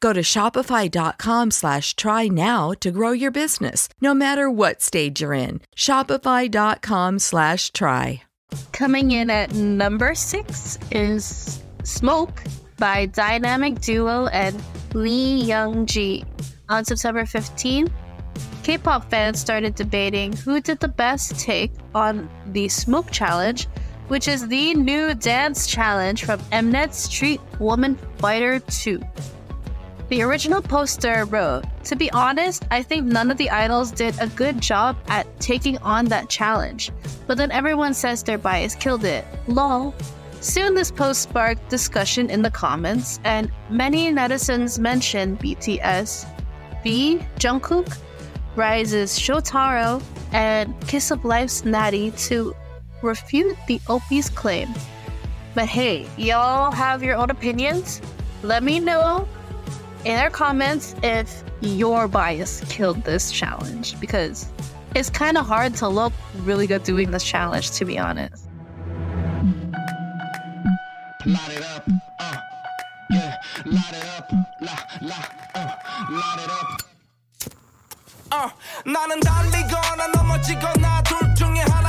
Go 0.00 0.12
to 0.12 0.20
shopify.com 0.20 1.50
slash 1.50 1.94
try 1.96 2.28
now 2.28 2.72
to 2.80 2.90
grow 2.90 3.12
your 3.12 3.30
business, 3.30 3.88
no 4.00 4.14
matter 4.14 4.50
what 4.50 4.82
stage 4.82 5.20
you're 5.22 5.32
in. 5.32 5.60
Shopify.com 5.76 7.18
slash 7.18 7.72
try. 7.72 8.22
Coming 8.72 9.10
in 9.10 9.30
at 9.30 9.54
number 9.54 10.14
six 10.14 10.78
is 10.90 11.60
Smoke 11.82 12.42
by 12.78 13.06
dynamic 13.06 13.80
duo 13.80 14.26
and 14.26 14.60
Lee 14.94 15.42
Young 15.42 15.86
Ji. 15.86 16.24
On 16.68 16.84
September 16.84 17.22
15th, 17.22 17.90
K 18.64 18.76
pop 18.78 19.08
fans 19.08 19.38
started 19.38 19.76
debating 19.76 20.32
who 20.32 20.60
did 20.60 20.80
the 20.80 20.88
best 20.88 21.38
take 21.38 21.70
on 21.94 22.28
the 22.48 22.68
Smoke 22.68 23.10
Challenge, 23.12 23.68
which 24.08 24.26
is 24.26 24.48
the 24.48 24.74
new 24.74 25.14
dance 25.14 25.68
challenge 25.68 26.24
from 26.24 26.40
Mnet's 26.50 26.98
Street 26.98 27.40
Woman 27.60 27.96
Fighter 28.18 28.58
2. 28.58 29.00
The 30.08 30.22
original 30.22 30.62
poster 30.62 31.24
wrote, 31.24 31.64
To 31.84 31.96
be 31.96 32.10
honest, 32.12 32.64
I 32.70 32.80
think 32.80 33.06
none 33.06 33.28
of 33.28 33.38
the 33.38 33.50
idols 33.50 33.90
did 33.90 34.14
a 34.20 34.28
good 34.28 34.60
job 34.60 34.96
at 35.08 35.26
taking 35.40 35.78
on 35.78 36.04
that 36.06 36.28
challenge. 36.28 36.92
But 37.26 37.38
then 37.38 37.50
everyone 37.50 37.92
says 37.92 38.22
their 38.22 38.38
bias 38.38 38.76
killed 38.76 39.04
it. 39.04 39.24
Lol. 39.48 39.94
Soon 40.40 40.74
this 40.74 40.92
post 40.92 41.22
sparked 41.22 41.68
discussion 41.68 42.30
in 42.30 42.42
the 42.42 42.50
comments, 42.52 43.18
and 43.24 43.50
many 43.68 44.12
netizens 44.12 44.78
mentioned 44.78 45.40
BTS, 45.40 46.24
V, 46.84 47.18
Jungkook, 47.40 47.98
RIIZE's 48.54 49.18
Shotaro, 49.18 50.00
and 50.32 50.72
Kiss 50.86 51.10
of 51.10 51.24
Life's 51.24 51.64
Natty 51.64 52.12
to 52.12 52.54
refute 53.02 53.56
the 53.66 53.80
OP's 53.88 54.30
claim. 54.30 54.68
But 55.54 55.66
hey, 55.66 56.06
y'all 56.16 56.70
have 56.70 57.02
your 57.02 57.16
own 57.16 57.30
opinions? 57.30 58.00
Let 58.44 58.62
me 58.62 58.78
know 58.78 59.26
in 60.05 60.17
our 60.17 60.29
comments 60.29 60.95
if 61.03 61.43
your 61.61 62.07
bias 62.07 62.63
killed 62.69 63.03
this 63.03 63.31
challenge 63.31 63.99
because 63.99 64.47
it's 64.95 65.09
kind 65.09 65.37
of 65.37 65.45
hard 65.45 65.75
to 65.75 65.87
look 65.87 66.13
really 66.43 66.67
good 66.67 66.83
doing 66.83 67.11
this 67.11 67.23
challenge, 67.23 67.71
to 67.71 67.85
be 67.85 67.97
honest. 67.97 68.47
Light 71.25 71.51
it 71.51 71.63
up, 71.63 71.87
uh, 72.19 72.37
yeah, 73.11 73.35
light 73.65 73.93
it 73.93 74.05
up, 74.17 74.31
la, 74.59 74.73
la, 75.01 75.15
uh, 75.55 75.75
light 76.09 76.39
it 76.43 76.49
up. 76.49 76.81
어, 78.31 78.49
나는 78.85 79.19
달리거나 79.19 80.07
넘어지거나 80.07 81.03
둘 81.03 81.35
중에 81.35 81.59
하나 81.69 81.84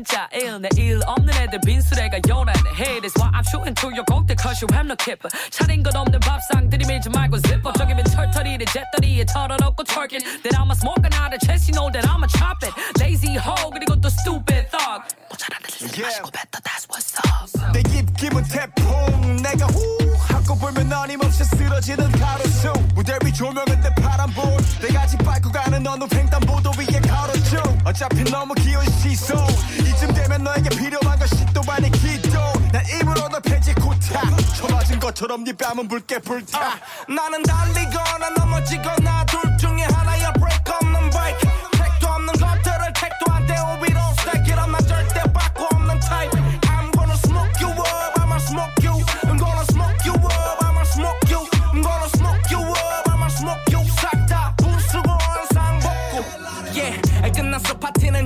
진짜 0.00 0.28
일 0.32 0.60
내일 0.60 1.00
없는 1.06 1.32
애들 1.34 1.60
빈수레가 1.64 2.18
요란해 2.28 2.60
Hey 2.76 3.00
that's 3.00 3.14
why 3.20 3.30
I'm 3.32 3.44
shooting 3.46 3.74
to 3.74 3.88
your 3.90 4.04
곡들 4.04 4.36
cause 4.36 4.62
you 4.62 4.68
have 4.72 4.86
no 4.86 4.96
keeper 4.96 5.30
차린 5.50 5.82
것 5.82 5.94
없는 5.94 6.20
밥상 6.20 6.68
들이밀지 6.70 7.10
말고 7.10 7.38
zipper 7.40 7.72
저기면 7.76 8.04
털털이를 8.04 8.66
잿더리에 8.66 9.24
털어놓고 9.26 9.84
twerking 9.84 10.24
Then 10.42 10.54
I'ma 10.56 10.74
smoke 10.74 11.04
another 11.04 11.38
chest 11.44 11.68
you 11.68 11.74
know 11.74 11.90
that 11.90 12.06
I'ma 12.08 12.26
chop 12.28 12.62
it 12.62 12.72
Lazy 13.00 13.36
hoe 13.36 13.70
그리고 13.72 13.96
또 14.00 14.08
stupid 14.08 14.70
thug 14.70 15.02
모자란 15.30 15.60
애들 15.64 15.88
쓰지 15.88 16.02
마시고 16.02 16.30
뱉어 16.30 16.56
that's 16.62 16.86
what's 16.90 17.14
up 17.18 17.72
내 17.72 17.80
입김은 17.80 18.44
태풍 18.44 19.42
내가 19.42 19.66
후 19.66 19.80
하고 20.28 20.54
불면 20.58 20.92
어림없이 20.92 21.44
쓰러지는 21.44 22.10
가로수 22.12 22.72
무대 22.94 23.18
위 23.24 23.32
조명은 23.32 23.80
내 23.80 23.94
파란불 24.02 24.44
내가 24.82 25.06
짓밟고 25.06 25.50
가는 25.52 25.86
어느 25.86 26.04
횡단보도 26.12 26.72
위에 26.78 27.00
걸어줘 27.00 27.39
어차피 27.91 28.23
너무 28.23 28.53
귀여운 28.55 28.85
시선 28.85 29.37
이쯤 29.81 30.13
되면 30.13 30.41
너에게 30.45 30.69
필요한 30.69 31.19
것이 31.19 31.35
또 31.53 31.61
아니 31.67 31.91
기도. 31.91 32.31
난 32.71 32.81
입으로 32.87 33.27
너 33.27 33.37
패지 33.41 33.73
고타. 33.73 34.33
쳐맞은 34.55 34.99
것처럼 35.01 35.43
네 35.43 35.51
뺨은 35.51 35.89
붉게 35.89 36.19
불타. 36.19 36.79
나는 37.09 37.43
달리거나 37.43 38.29
넘어지거나 38.37 39.25
둘 39.25 39.57
중에 39.57 39.83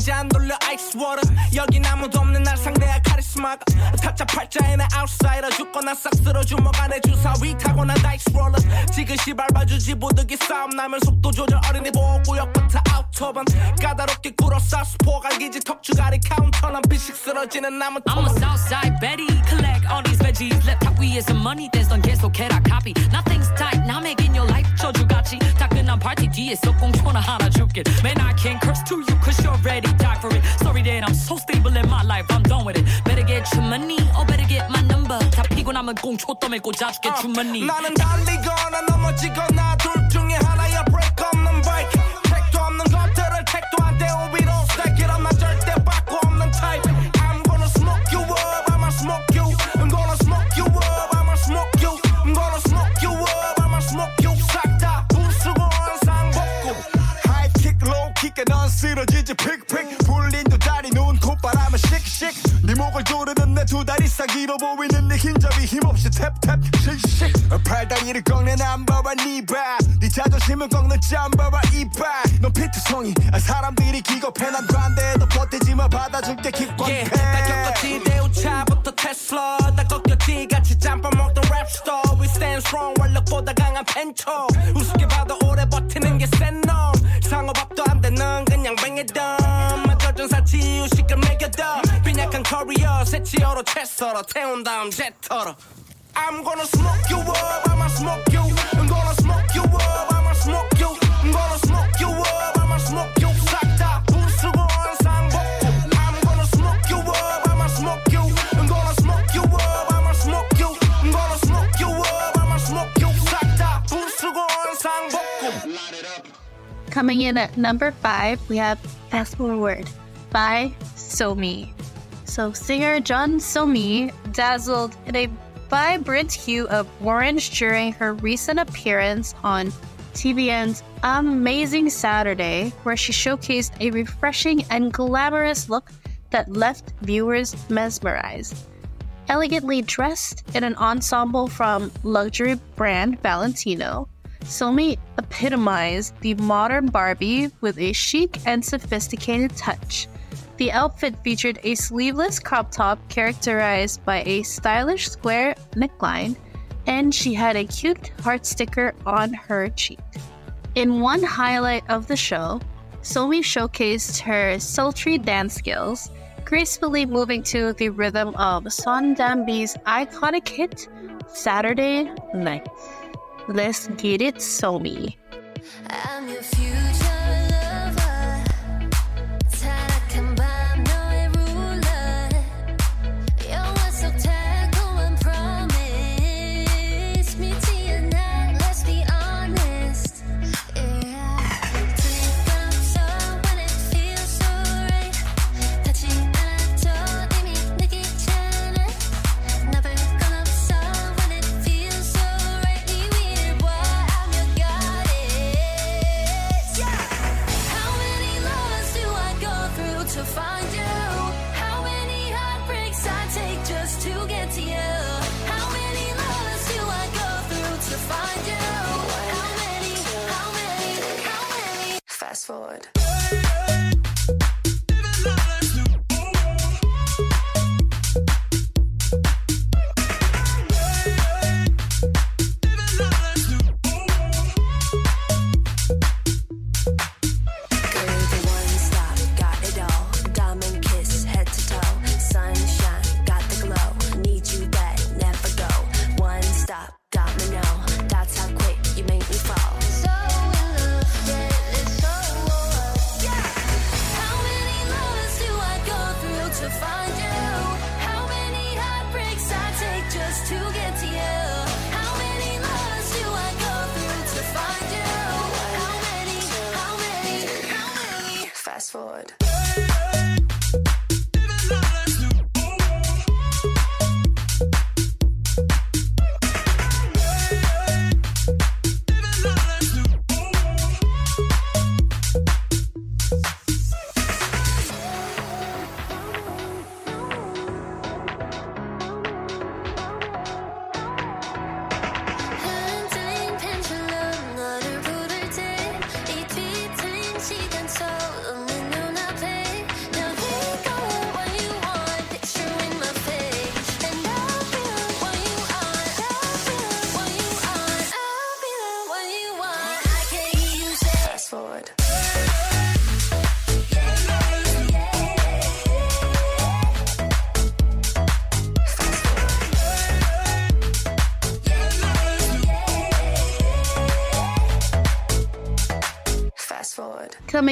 잔 0.06 0.30
돌려 0.30 0.56
ice 0.68 0.93
water. 0.95 1.36
여긴 1.56 1.84
아무도 1.84 2.20
없는 2.20 2.43
날 2.43 2.56
상대할 2.56 3.01
카리스마가 3.01 3.58
타짜 3.99 4.24
팔자에 4.26 4.76
나 4.76 4.88
outsider. 4.95 5.49
죽거나 5.58 5.95
싹 5.95 6.14
쓸어 6.14 6.43
주먹 6.43 6.80
안에 6.80 7.01
주사위 7.01 7.58
타고 7.58 7.84
난 7.84 7.97
다이스 7.97 8.30
롤러 8.30 8.53
지그시 8.93 9.34
밟아주지 9.34 9.95
보드기 9.95 10.38
싸움 10.38 10.70
나면 10.70 10.99
속도 11.03 11.32
조절. 11.32 11.60
어린이 11.68 11.89
보호구역부터 11.89 12.80
아우터반 12.91 13.45
까다롭게 13.82 14.36
꿇어 14.38 14.60
사스포 14.60 15.20
갈기지. 15.22 15.62
턱주가리 15.62 16.20
카운터는 16.20 16.84
비식 16.88 17.16
쓰러지는 17.16 17.80
나무 17.80 17.99
I'm 18.01 18.20
a 18.20 18.30
Southside 18.30 18.99
Betty, 19.01 19.26
collect 19.49 19.88
all 19.89 20.03
these 20.03 20.22
veggies. 20.22 20.62
랩탑 20.70 20.99
위에서 20.99 21.34
money 21.34 21.68
dance. 21.72 21.89
넌 21.89 22.03
계속해라 22.03 22.62
copy. 22.68 22.93
Nothing's 23.10 23.49
tight, 23.58 23.82
남에겐 23.88 24.36
your 24.36 24.47
life 24.47 24.70
저주같이 24.76 25.39
따끈한 25.58 25.74
파티 26.05 26.28
뒤에서 26.28 26.72
꽁초나 26.76 27.20
하나 27.20 27.49
줄게. 27.49 27.82
Man, 28.03 28.20
I 28.20 28.34
can't 28.34 28.61
curse 28.61 28.82
to 28.88 28.97
you 28.97 29.16
cause 29.22 29.41
you 29.43 29.51
already 29.51 29.88
died 29.97 30.18
for 30.20 30.30
it. 30.34 30.43
Sorry 30.61 30.82
that 30.82 31.05
I'm 31.05 31.14
so 31.14 31.36
stable 31.36 31.74
in 31.76 31.88
my 31.88 32.03
life, 32.05 32.26
I'm 32.30 32.43
done 32.43 32.64
with 32.64 32.76
it. 32.78 32.84
Better 33.05 33.24
get 33.24 33.49
your 33.55 33.64
money 33.64 33.99
or 34.16 34.26
better 34.26 34.47
get 34.47 34.68
my 34.70 34.82
number. 34.82 35.18
다 35.30 35.43
피고 35.43 35.72
나면 35.72 35.95
꽁초 35.97 36.34
떠밀 36.41 36.61
꽂아줄게 36.61 37.11
주머니. 37.20 37.64
나는 37.64 37.95
달리거나 37.95 38.80
넘어지거나 38.88 39.76
둘 39.78 40.09
중에 40.11 40.34
하나야 40.45 40.84
break 40.84 41.24
없 41.24 41.43
쓰러지지 58.86 59.33
픽픽. 59.33 59.97
불린 60.05 60.43
두 60.43 60.59
다리 60.59 60.89
누운 60.91 61.17
콧바람은 61.19 61.77
씩씩. 61.79 62.29
네 62.65 62.75
목을 62.75 63.03
조르는 63.03 63.55
내 63.55 63.65
두 63.65 63.83
다리 63.83 64.07
사기로 64.07 64.57
보이는 64.57 65.07
네 65.07 65.15
흰접이 65.17 65.65
힘없이 65.65 66.07
탭탭. 66.11 66.61
씩씩. 66.77 67.33
팔다리를 67.63 68.21
꺾는 68.23 68.55
남바와 68.57 69.15
네바네 69.15 70.07
자존심을 70.13 70.69
꺾는 70.69 71.01
짬바와 71.01 71.61
이발 71.73 72.05
넌 72.41 72.53
피투성이 72.53 73.13
아, 73.33 73.39
사람들이 73.39 74.01
기겁해. 74.01 74.51
난 74.51 74.67
관대해도 74.67 75.25
버티지마. 75.29 75.88
받아줄게 75.88 76.51
기권패 76.51 76.83
Yeah, 76.86 77.09
나 77.11 77.43
겪었지. 77.43 78.03
대우차부터 78.03 78.91
테슬라 78.91 79.57
나 79.75 79.83
꺾였지. 79.83 80.47
같이 80.47 80.77
짬밥 80.77 81.11
먹던 81.15 81.43
랩스터 81.43 82.19
We 82.19 82.25
stand 82.27 82.57
strong. 82.67 82.93
완력보다 83.01 83.51
강한 83.53 83.83
펜처 83.86 84.45
우습게 84.75 85.07
봐도 85.07 85.39
오래 85.43 85.67
버티는 85.67 86.19
게센놈. 86.19 86.93
상호 87.23 87.51
새치어로 93.06 93.64
채 93.64 93.86
썰어 93.86 94.22
태운 94.24 94.64
다음 94.64 94.89
재 94.91 95.12
털어 95.22 95.56
I'm 96.16 96.43
gonna 96.43 96.64
smoke 96.64 97.10
you 97.10 97.20
up, 97.20 97.70
I'ma 97.70 97.88
smoke 97.89 98.32
you. 98.32 98.39
I'm 98.39 98.88
gonna 98.88 99.14
smoke 99.20 99.53
you 99.53 99.64
up, 99.64 100.14
I'ma 100.16 100.32
smoke 100.34 100.80
you. 100.80 100.95
I'm 100.95 101.32
gonna 101.32 101.60
smoke 101.60 101.99
you 101.99 102.08
up, 102.08 102.58
I'ma 102.58 102.78
smoke 102.80 103.20
you. 103.20 103.30
싹다 103.51 104.03
부수고 104.08 104.60
한상복구. 104.62 105.68
I'm 105.91 106.16
gonna 106.24 106.47
smoke 106.56 106.88
you 106.89 106.99
up, 107.03 107.49
I'ma 107.49 107.68
smoke 107.68 108.12
you. 108.16 108.24
I'm 108.56 108.66
gonna 108.66 108.95
smoke 108.95 109.36
you 109.36 109.43
up, 109.43 109.91
I'ma 109.91 110.14
smoke 110.16 110.56
you. 110.56 110.72
I'm 111.03 111.12
gonna 111.12 111.38
smoke 111.43 111.80
you 111.84 111.91
up, 111.91 112.38
I'ma 112.39 112.58
smoke 112.64 112.95
you. 113.03 113.12
싹다 113.28 113.84
부수고 113.89 114.39
한상복구. 114.39 115.76
Coming 116.91 117.22
in 117.28 117.38
at 117.38 117.58
number 117.58 117.91
five, 117.91 118.39
we 118.47 118.56
have 118.56 118.80
Fast 119.12 119.36
Forward 119.36 119.84
by 120.32 120.72
Somi. 120.95 121.74
So, 122.36 122.51
singer 122.51 122.99
Jeon 122.99 123.39
Somi 123.39 124.11
dazzled 124.33 124.93
in 125.05 125.15
a 125.15 125.29
vibrant 125.69 126.33
hue 126.33 126.67
of 126.67 126.86
orange 127.01 127.57
during 127.57 127.93
her 127.93 128.13
recent 128.15 128.59
appearance 128.59 129.33
on 129.41 129.71
TVN's 130.13 130.83
Amazing 131.03 131.89
Saturday, 131.91 132.73
where 132.83 132.97
she 132.97 133.13
showcased 133.13 133.71
a 133.79 133.89
refreshing 133.91 134.65
and 134.69 134.91
glamorous 134.91 135.69
look 135.69 135.91
that 136.31 136.51
left 136.51 136.91
viewers 137.03 137.55
mesmerized. 137.69 138.67
Elegantly 139.29 139.81
dressed 139.81 140.43
in 140.53 140.65
an 140.65 140.75
ensemble 140.75 141.47
from 141.47 141.89
luxury 142.03 142.59
brand 142.75 143.17
Valentino, 143.21 144.09
Somi 144.41 144.97
epitomized 145.17 146.13
the 146.19 146.33
modern 146.33 146.88
Barbie 146.88 147.49
with 147.61 147.79
a 147.79 147.93
chic 147.93 148.45
and 148.45 148.63
sophisticated 148.65 149.55
touch. 149.55 150.09
The 150.58 150.72
outfit 150.72 151.16
featured 151.24 151.60
a 151.64 151.76
sleeveless 151.76 152.39
crop 152.39 152.72
top 152.72 152.99
characterized 153.10 154.03
by 154.06 154.24
a 154.26 154.43
stylish 154.43 155.10
square 155.10 155.56
neckline, 155.72 156.38
and 156.88 157.14
she 157.14 157.34
had 157.34 157.56
a 157.56 157.66
cute 157.66 158.10
heart 158.22 158.45
sticker 158.45 158.93
on 159.06 159.34
her 159.34 159.70
cheek. 159.70 159.99
In 160.76 161.01
one 161.01 161.24
highlight 161.24 161.84
of 161.89 162.08
the 162.08 162.16
show, 162.16 162.62
Somi 163.01 163.41
showcased 163.41 164.20
her 164.20 164.58
sultry 164.60 165.18
dance 165.18 165.56
skills, 165.56 166.10
gracefully 166.45 167.06
moving 167.06 167.43
to 167.43 167.74
the 167.74 167.89
rhythm 167.89 168.34
of 168.36 168.72
Son 168.72 169.16
Dambi's 169.16 169.76
iconic 169.86 170.47
hit, 170.47 170.88
Saturday 171.28 172.12
Night. 172.34 172.68
Let's 173.47 173.88
get 173.89 174.22
it, 174.22 174.36
Somi. 174.36 175.18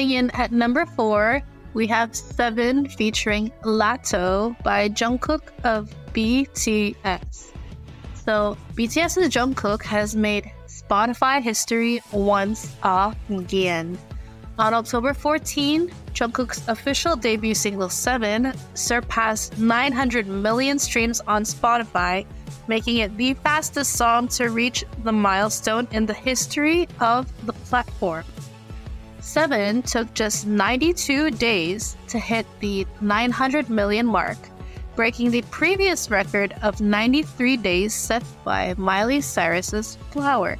Coming 0.04 0.18
in 0.18 0.30
at 0.32 0.52
number 0.52 0.84
four, 0.84 1.40
we 1.72 1.86
have 1.86 2.14
Seven 2.14 2.86
featuring 2.86 3.50
Latto 3.62 4.54
by 4.62 4.90
Jungkook 4.90 5.48
of 5.64 5.88
BTS. 6.12 7.52
So, 8.12 8.58
BTS's 8.74 9.32
Jungkook 9.32 9.82
has 9.84 10.14
made 10.14 10.52
Spotify 10.66 11.40
history 11.40 12.02
once 12.12 12.76
again. 13.30 13.96
On 14.58 14.74
October 14.74 15.14
14, 15.14 15.90
Jungkook's 16.12 16.68
official 16.68 17.16
debut 17.16 17.54
single 17.54 17.88
7 17.88 18.52
surpassed 18.74 19.58
900 19.58 20.26
million 20.26 20.78
streams 20.78 21.22
on 21.26 21.44
Spotify, 21.44 22.26
making 22.68 22.98
it 22.98 23.16
the 23.16 23.32
fastest 23.42 23.94
song 23.94 24.28
to 24.36 24.50
reach 24.50 24.84
the 25.02 25.12
milestone 25.12 25.88
in 25.92 26.04
the 26.04 26.12
history 26.12 26.88
of 27.00 27.32
the 27.46 27.54
platform. 27.54 28.24
7 29.24 29.80
took 29.82 30.12
just 30.12 30.46
92 30.46 31.30
days 31.30 31.96
to 32.08 32.18
hit 32.18 32.46
the 32.60 32.86
900 33.00 33.70
million 33.70 34.04
mark, 34.04 34.36
breaking 34.96 35.30
the 35.30 35.40
previous 35.50 36.10
record 36.10 36.54
of 36.60 36.82
93 36.82 37.56
days 37.56 37.94
set 37.94 38.22
by 38.44 38.74
Miley 38.76 39.22
Cyrus's 39.22 39.96
Flower. 40.10 40.58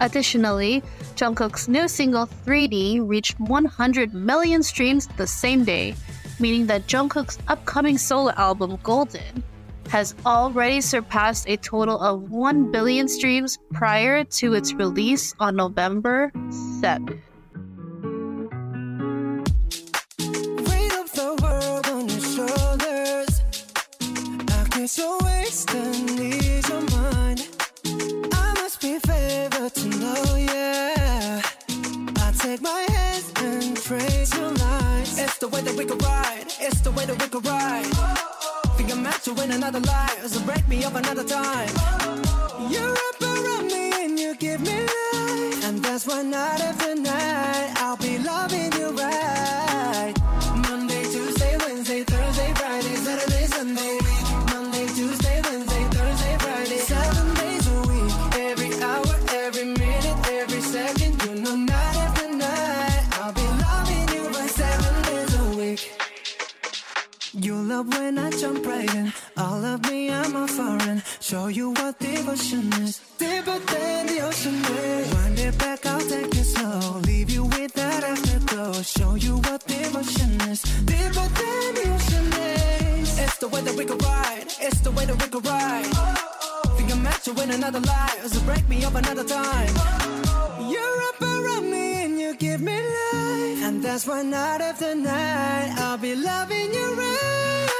Additionally, 0.00 0.82
Jungkook's 1.14 1.68
new 1.68 1.86
single 1.86 2.26
3D 2.26 3.00
reached 3.08 3.38
100 3.38 4.12
million 4.12 4.64
streams 4.64 5.06
the 5.16 5.26
same 5.26 5.64
day, 5.64 5.94
meaning 6.40 6.66
that 6.66 6.88
Jungkook's 6.88 7.38
upcoming 7.46 7.96
solo 7.96 8.32
album 8.32 8.76
Golden 8.82 9.44
has 9.88 10.16
already 10.26 10.80
surpassed 10.80 11.48
a 11.48 11.56
total 11.56 12.00
of 12.00 12.32
1 12.32 12.72
billion 12.72 13.06
streams 13.06 13.58
prior 13.72 14.24
to 14.24 14.54
its 14.54 14.74
release 14.74 15.32
on 15.38 15.54
November 15.54 16.32
7th. 16.82 17.20
We 35.80 35.86
could 35.86 36.02
ride. 36.02 36.44
It's 36.60 36.80
the 36.82 36.90
way 36.90 37.06
that 37.06 37.18
we 37.22 37.28
could 37.28 37.46
ride. 37.46 37.92
Think 38.76 38.92
I'm 38.92 39.02
meant 39.02 39.22
to 39.24 39.32
win 39.32 39.50
another 39.50 39.80
life, 39.80 40.26
so 40.26 40.40
break 40.44 40.68
me 40.68 40.84
up 40.84 40.94
another 40.94 41.24
time. 41.24 41.72
You 42.72 42.84
wrap 42.96 43.18
around 43.22 43.66
me 43.68 43.84
and 44.04 44.18
you 44.18 44.34
give 44.36 44.60
me 44.60 44.78
life, 44.82 45.64
and 45.64 45.82
that's 45.82 46.06
why 46.06 46.20
night 46.22 46.60
after 46.60 46.89
devotion 72.00 72.72
is. 72.82 73.00
Deeper 73.18 73.58
than 73.72 74.06
the 74.06 74.20
ocean 74.20 74.54
is. 74.54 75.14
Wind 75.14 75.38
it 75.38 75.58
back, 75.58 75.86
I'll 75.86 76.00
take 76.00 76.34
it 76.34 76.44
slow. 76.44 77.00
Leave 77.00 77.30
you 77.30 77.44
with 77.44 77.72
that 77.74 78.02
afterglow. 78.02 78.72
Show 78.82 79.14
you 79.14 79.36
what 79.46 79.64
devotion 79.66 80.30
is. 80.50 80.62
Deeper 80.84 81.28
than 81.40 81.68
the 81.78 81.86
ocean 81.94 82.26
is. 83.02 83.18
It's 83.18 83.38
the 83.38 83.48
way 83.48 83.60
that 83.62 83.74
we 83.74 83.84
could 83.84 84.02
ride. 84.02 84.46
It's 84.60 84.80
the 84.80 84.90
way 84.90 85.04
that 85.06 85.18
we 85.22 85.28
could 85.28 85.46
ride. 85.46 85.90
Think 86.76 86.90
I'm 86.92 87.02
meant 87.02 87.22
to 87.24 87.32
win 87.32 87.50
another 87.50 87.80
life. 87.80 88.26
So 88.26 88.40
break 88.42 88.68
me 88.68 88.84
up 88.84 88.94
another 88.94 89.24
time. 89.24 89.74
You're 90.72 91.00
up 91.10 91.20
around 91.22 91.70
me 91.70 92.04
and 92.04 92.18
you 92.18 92.34
give 92.36 92.60
me 92.60 92.76
life. 92.76 93.62
And 93.66 93.82
that's 93.82 94.06
why 94.06 94.22
night 94.22 94.60
after 94.60 94.94
night 94.94 95.74
I'll 95.78 95.98
be 95.98 96.14
loving 96.14 96.72
you 96.72 96.94
right. 96.94 97.79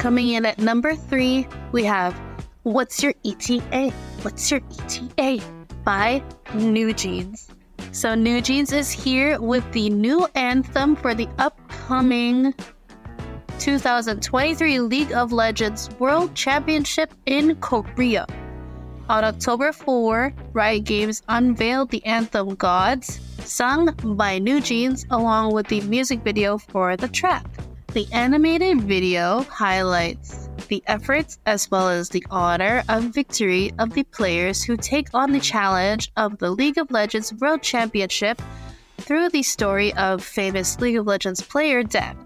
Coming 0.00 0.30
in 0.30 0.46
at 0.46 0.58
number 0.58 0.94
three, 0.94 1.46
we 1.72 1.84
have 1.84 2.18
What's 2.62 3.02
Your 3.02 3.12
ETA? 3.22 3.90
What's 4.22 4.50
Your 4.50 4.62
ETA? 4.88 5.44
by 5.84 6.22
New 6.54 6.94
Jeans. 6.94 7.50
So, 7.92 8.14
New 8.14 8.40
Jeans 8.40 8.72
is 8.72 8.90
here 8.90 9.38
with 9.38 9.70
the 9.72 9.90
new 9.90 10.26
anthem 10.34 10.96
for 10.96 11.12
the 11.12 11.28
upcoming 11.36 12.54
2023 13.58 14.80
League 14.80 15.12
of 15.12 15.32
Legends 15.32 15.90
World 15.98 16.34
Championship 16.34 17.12
in 17.26 17.56
Korea. 17.56 18.24
On 19.10 19.22
October 19.22 19.70
4, 19.70 20.32
Riot 20.54 20.84
Games 20.84 21.20
unveiled 21.28 21.90
the 21.90 22.02
anthem 22.06 22.54
Gods, 22.54 23.20
sung 23.44 23.94
by 24.16 24.38
New 24.38 24.62
Jeans, 24.62 25.04
along 25.10 25.52
with 25.52 25.66
the 25.66 25.82
music 25.82 26.20
video 26.20 26.56
for 26.56 26.96
the 26.96 27.08
track. 27.08 27.44
The 27.92 28.06
animated 28.12 28.82
video 28.82 29.42
highlights 29.42 30.48
the 30.68 30.80
efforts 30.86 31.40
as 31.44 31.68
well 31.72 31.88
as 31.88 32.08
the 32.08 32.24
honor 32.30 32.84
of 32.88 33.02
victory 33.02 33.72
of 33.80 33.94
the 33.94 34.04
players 34.04 34.62
who 34.62 34.76
take 34.76 35.08
on 35.12 35.32
the 35.32 35.40
challenge 35.40 36.12
of 36.16 36.38
the 36.38 36.52
League 36.52 36.78
of 36.78 36.92
Legends 36.92 37.34
World 37.34 37.62
Championship 37.62 38.40
through 38.98 39.30
the 39.30 39.42
story 39.42 39.92
of 39.94 40.22
famous 40.22 40.78
League 40.78 40.98
of 40.98 41.06
Legends 41.08 41.42
player 41.42 41.82
Dan. 41.82 42.16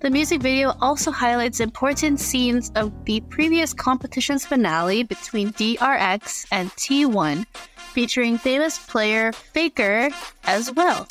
The 0.00 0.08
music 0.08 0.40
video 0.40 0.72
also 0.80 1.10
highlights 1.10 1.60
important 1.60 2.18
scenes 2.18 2.72
of 2.74 2.90
the 3.04 3.20
previous 3.28 3.74
competition's 3.74 4.46
finale 4.46 5.02
between 5.02 5.52
DRX 5.52 6.46
and 6.50 6.70
T1, 6.70 7.44
featuring 7.92 8.38
famous 8.38 8.78
player 8.78 9.32
Faker 9.32 10.08
as 10.44 10.72
well. 10.72 11.06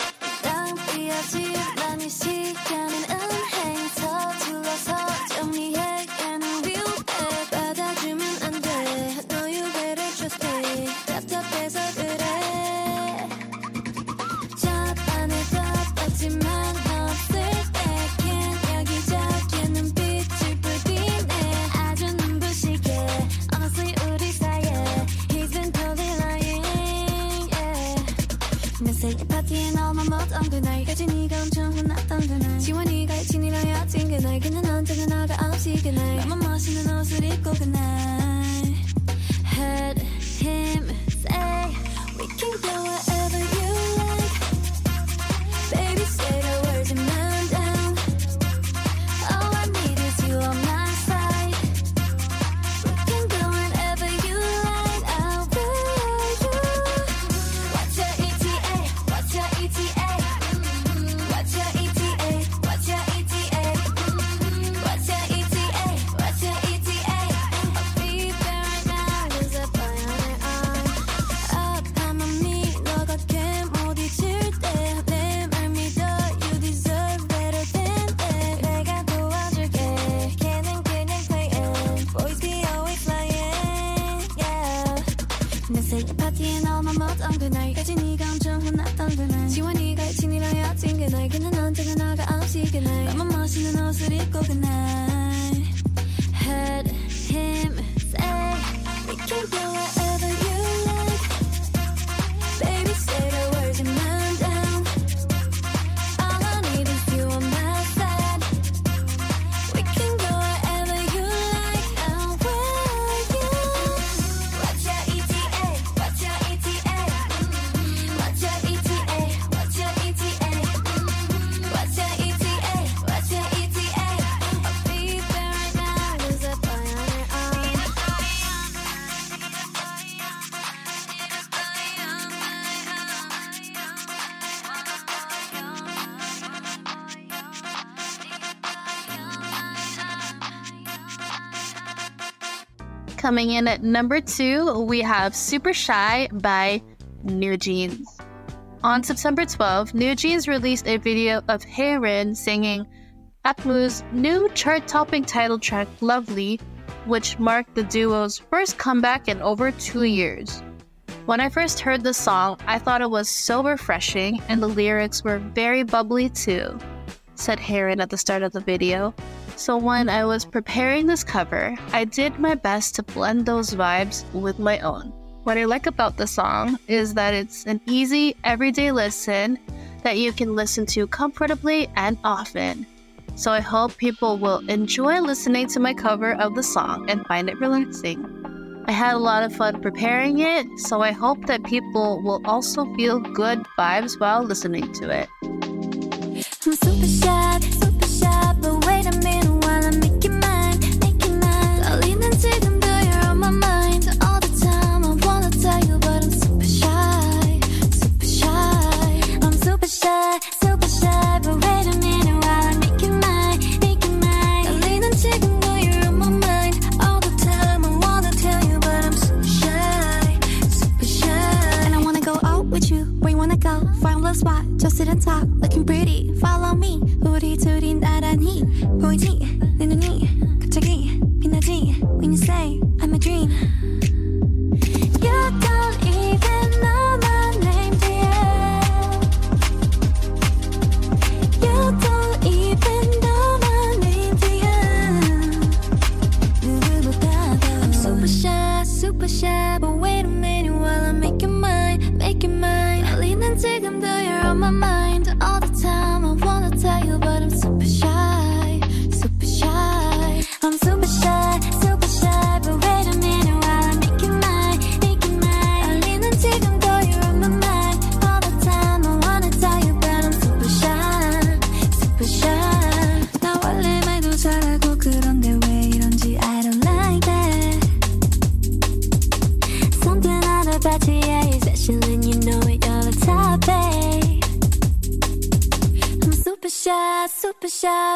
Coming 143.21 143.51
in 143.51 143.67
at 143.67 143.83
number 143.83 144.19
two, 144.19 144.81
we 144.81 144.99
have 145.01 145.35
Super 145.35 145.75
Shy 145.75 146.27
by 146.33 146.81
New 147.21 147.55
Jeans. 147.55 148.17
On 148.81 149.03
September 149.03 149.45
12, 149.45 149.93
New 149.93 150.15
Jeans 150.15 150.47
released 150.47 150.87
a 150.87 150.97
video 150.97 151.43
of 151.47 151.61
Haerin 151.61 152.35
singing 152.35 152.83
AKMU's 153.45 154.03
new 154.11 154.49
chart 154.55 154.87
topping 154.87 155.23
title 155.23 155.59
track, 155.59 155.87
Lovely, 156.01 156.59
which 157.05 157.37
marked 157.37 157.75
the 157.75 157.83
duo's 157.83 158.39
first 158.39 158.79
comeback 158.79 159.27
in 159.27 159.39
over 159.43 159.69
two 159.69 160.01
years. 160.01 160.63
When 161.27 161.39
I 161.39 161.49
first 161.49 161.79
heard 161.79 162.03
the 162.03 162.15
song, 162.15 162.57
I 162.65 162.79
thought 162.79 163.01
it 163.01 163.11
was 163.11 163.29
so 163.29 163.61
refreshing 163.61 164.41
and 164.49 164.63
the 164.63 164.67
lyrics 164.67 165.23
were 165.23 165.37
very 165.37 165.83
bubbly 165.83 166.29
too, 166.29 166.75
said 167.35 167.59
Haerin 167.59 168.01
at 168.01 168.09
the 168.09 168.17
start 168.17 168.41
of 168.41 168.51
the 168.51 168.61
video. 168.61 169.13
So 169.61 169.77
when 169.77 170.09
I 170.09 170.25
was 170.25 170.43
preparing 170.43 171.05
this 171.05 171.23
cover, 171.23 171.77
I 171.93 172.03
did 172.03 172.39
my 172.39 172.55
best 172.55 172.95
to 172.95 173.03
blend 173.03 173.45
those 173.45 173.75
vibes 173.75 174.25
with 174.33 174.57
my 174.57 174.79
own. 174.79 175.13
What 175.43 175.55
I 175.59 175.65
like 175.65 175.85
about 175.85 176.17
the 176.17 176.25
song 176.25 176.79
is 176.87 177.13
that 177.13 177.35
it's 177.35 177.67
an 177.67 177.79
easy, 177.85 178.35
everyday 178.43 178.91
listen 178.91 179.59
that 180.01 180.17
you 180.17 180.33
can 180.33 180.55
listen 180.55 180.87
to 180.87 181.05
comfortably 181.05 181.87
and 181.95 182.17
often. 182.23 182.87
So 183.35 183.51
I 183.51 183.59
hope 183.59 183.97
people 183.97 184.39
will 184.39 184.67
enjoy 184.67 185.21
listening 185.21 185.67
to 185.67 185.79
my 185.79 185.93
cover 185.93 186.33
of 186.33 186.55
the 186.55 186.63
song 186.63 187.07
and 187.07 187.23
find 187.27 187.47
it 187.47 187.59
relaxing. 187.59 188.83
I 188.87 188.91
had 188.91 189.13
a 189.13 189.19
lot 189.19 189.43
of 189.43 189.55
fun 189.55 189.79
preparing 189.79 190.39
it, 190.39 190.65
so 190.79 191.01
I 191.03 191.11
hope 191.11 191.45
that 191.45 191.63
people 191.65 192.19
will 192.23 192.41
also 192.45 192.91
feel 192.95 193.19
good 193.19 193.63
vibes 193.77 194.19
while 194.19 194.41
listening 194.41 194.91
to 194.93 195.11
it. 195.11 195.29
a 224.30 224.30
little 224.30 224.34
spot, 224.34 224.64
just 224.76 224.96
sit 224.96 225.08
and 225.08 225.20
talk, 225.22 225.44
looking 225.58 225.84
pretty. 225.84 226.32
Follow 226.40 226.74
me. 226.74 227.00
우리 227.22 227.56
둘이 227.56 227.94
나란히 227.94 228.62
보이지? 229.00 229.58
내 229.78 229.86
눈이 229.86 230.60
갑자기 230.60 231.20
빛나지? 231.40 232.00
When 232.02 232.32
you 232.32 232.38
say 232.38 232.80
I'm 233.00 233.14
a 233.14 233.18
dream. 233.18 233.50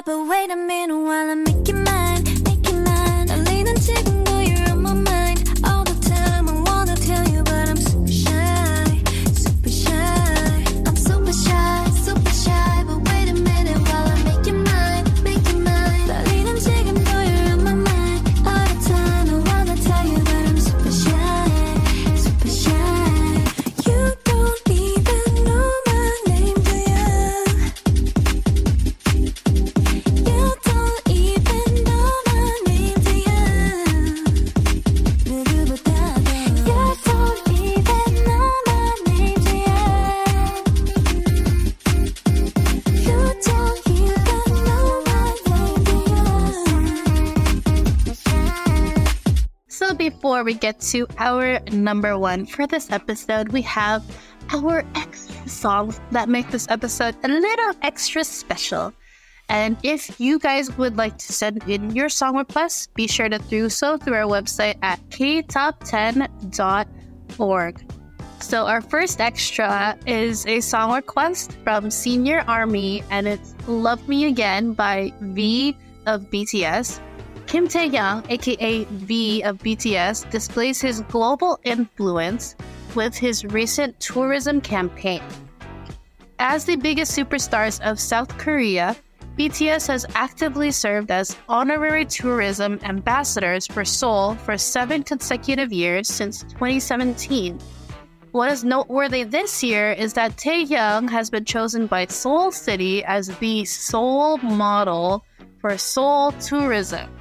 But 0.03 0.27
wait 0.27 0.51
a 0.51 0.55
minute 0.55 0.97
while 0.97 1.29
I 1.29 1.35
make 1.35 1.84
before 50.35 50.43
we 50.43 50.53
get 50.53 50.81
to 50.81 51.07
our 51.17 51.61
number 51.71 52.19
one 52.19 52.45
for 52.45 52.67
this 52.67 52.91
episode, 52.91 53.53
we 53.53 53.61
have 53.61 54.03
our 54.51 54.83
extra 54.93 55.47
songs 55.47 56.01
that 56.11 56.27
make 56.27 56.51
this 56.51 56.67
episode 56.69 57.15
a 57.23 57.29
little 57.29 57.73
extra 57.83 58.21
special. 58.21 58.91
And 59.47 59.77
if 59.81 60.19
you 60.19 60.37
guys 60.37 60.77
would 60.77 60.97
like 60.97 61.17
to 61.19 61.31
send 61.31 61.63
in 61.69 61.95
your 61.95 62.09
song 62.09 62.35
requests, 62.35 62.87
be 62.87 63.07
sure 63.07 63.29
to 63.29 63.39
do 63.47 63.69
so 63.69 63.95
through 63.95 64.15
our 64.15 64.27
website 64.27 64.77
at 64.81 64.99
ktop10.org. 65.07 67.93
So 68.41 68.67
our 68.67 68.81
first 68.81 69.21
extra 69.21 69.97
is 70.05 70.45
a 70.47 70.59
song 70.59 70.91
request 70.91 71.53
from 71.63 71.89
Senior 71.89 72.43
Army, 72.45 73.05
and 73.09 73.25
it's 73.25 73.55
"Love 73.67 74.05
Me 74.09 74.25
Again" 74.25 74.73
by 74.73 75.13
V 75.21 75.77
of 76.05 76.29
BTS. 76.29 76.99
Kim 77.47 77.67
Tae-hyung, 77.67 78.25
aka 78.29 78.83
V 78.85 79.41
of 79.43 79.59
BTS, 79.59 80.29
displays 80.29 80.81
his 80.81 81.01
global 81.01 81.59
influence 81.63 82.55
with 82.95 83.15
his 83.15 83.45
recent 83.45 83.99
tourism 83.99 84.61
campaign. 84.61 85.21
As 86.39 86.65
the 86.65 86.75
biggest 86.75 87.17
superstars 87.17 87.79
of 87.81 87.99
South 87.99 88.37
Korea, 88.37 88.95
BTS 89.37 89.87
has 89.87 90.05
actively 90.15 90.71
served 90.71 91.11
as 91.11 91.37
honorary 91.47 92.05
tourism 92.05 92.79
ambassadors 92.83 93.67
for 93.67 93.85
Seoul 93.85 94.35
for 94.35 94.57
seven 94.57 95.03
consecutive 95.03 95.71
years 95.71 96.07
since 96.07 96.43
2017. 96.43 97.59
What 98.31 98.51
is 98.51 98.65
noteworthy 98.65 99.23
this 99.23 99.63
year 99.63 99.91
is 99.91 100.13
that 100.13 100.35
Taehyung 100.35 101.09
has 101.09 101.29
been 101.29 101.45
chosen 101.45 101.87
by 101.87 102.05
Seoul 102.07 102.51
City 102.51 103.03
as 103.05 103.27
the 103.39 103.63
Seoul 103.63 104.37
model 104.39 105.23
for 105.61 105.77
Seoul 105.77 106.31
tourism. 106.33 107.14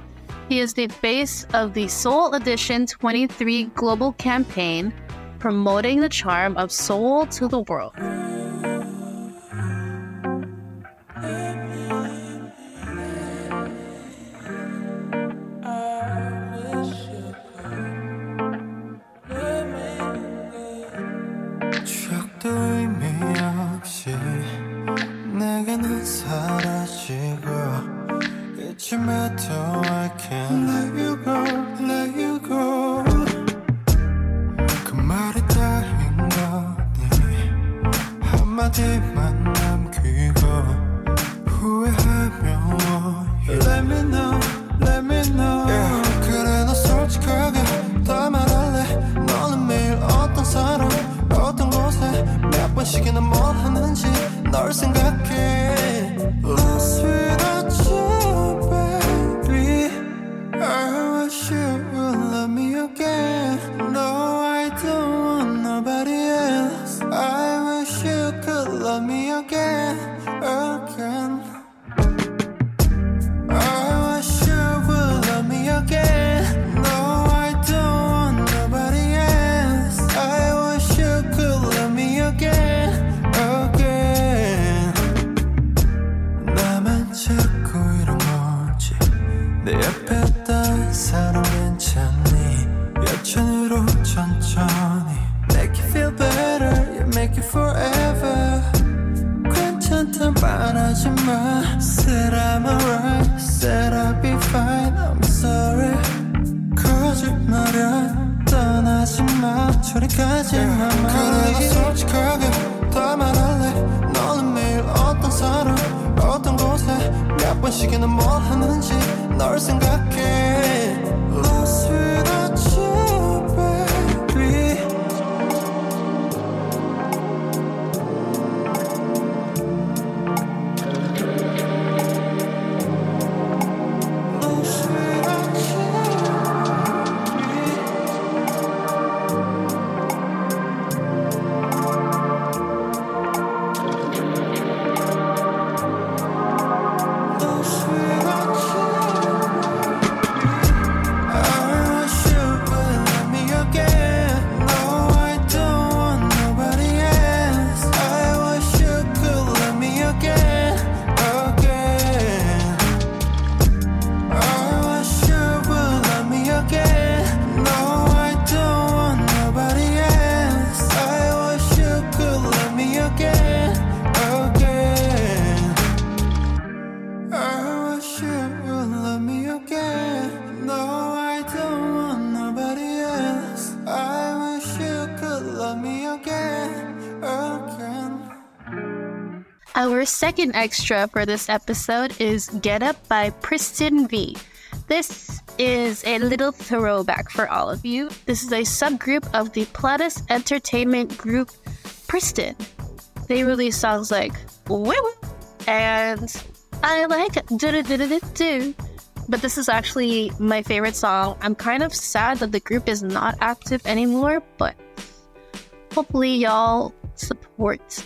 He 0.47 0.59
is 0.59 0.75
the 0.75 0.87
face 0.87 1.47
of 1.53 1.73
the 1.73 1.87
Seoul 1.87 2.35
Edition 2.35 2.85
23 2.85 3.65
global 3.73 4.13
campaign 4.13 4.93
promoting 5.39 5.99
the 5.99 6.09
charm 6.09 6.55
of 6.57 6.71
Seoul 6.71 7.25
to 7.27 7.47
the 7.47 7.61
world. 7.61 7.93
Second 190.05 190.55
extra 190.55 191.07
for 191.07 191.25
this 191.25 191.49
episode 191.49 192.21
is 192.21 192.47
Get 192.61 192.83
Up 192.83 192.95
by 193.07 193.31
Pristin 193.31 194.07
V. 194.07 194.37
This 194.87 195.41
is 195.57 196.05
a 196.05 196.19
little 196.19 196.51
throwback 196.51 197.31
for 197.31 197.49
all 197.49 197.71
of 197.71 197.83
you. 197.83 198.09
This 198.27 198.43
is 198.43 198.51
a 198.51 198.61
subgroup 198.61 199.27
of 199.33 199.51
the 199.53 199.65
Pledis 199.67 200.21
Entertainment 200.29 201.17
group 201.17 201.49
Pristin. 202.07 202.55
They 203.27 203.43
release 203.43 203.77
songs 203.77 204.11
like 204.11 204.33
Woo 204.67 204.93
and 205.67 206.43
I 206.83 207.05
like 207.05 207.43
do 207.47 207.71
do 207.71 207.81
do 207.81 208.19
do 208.35 208.75
but 209.27 209.41
this 209.41 209.57
is 209.57 209.67
actually 209.69 210.31
my 210.39 210.61
favorite 210.61 210.95
song. 210.95 211.35
I'm 211.41 211.55
kind 211.55 211.81
of 211.81 211.95
sad 211.95 212.37
that 212.39 212.51
the 212.51 212.59
group 212.59 212.87
is 212.87 213.01
not 213.01 213.37
active 213.41 213.81
anymore, 213.87 214.43
but 214.59 214.75
hopefully 215.93 216.35
y'all 216.35 216.93
support 217.15 218.05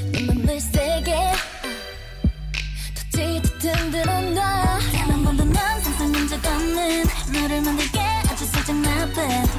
흔들어 3.69 4.21
놔단한 4.21 5.23
번도 5.23 5.43
난 5.45 5.81
상상 5.81 6.11
문제가 6.11 6.55
없는 6.55 7.03
너를 7.31 7.61
만들게 7.61 7.99
아주 8.29 8.45
살짝 8.45 8.75
나쁜 8.77 9.50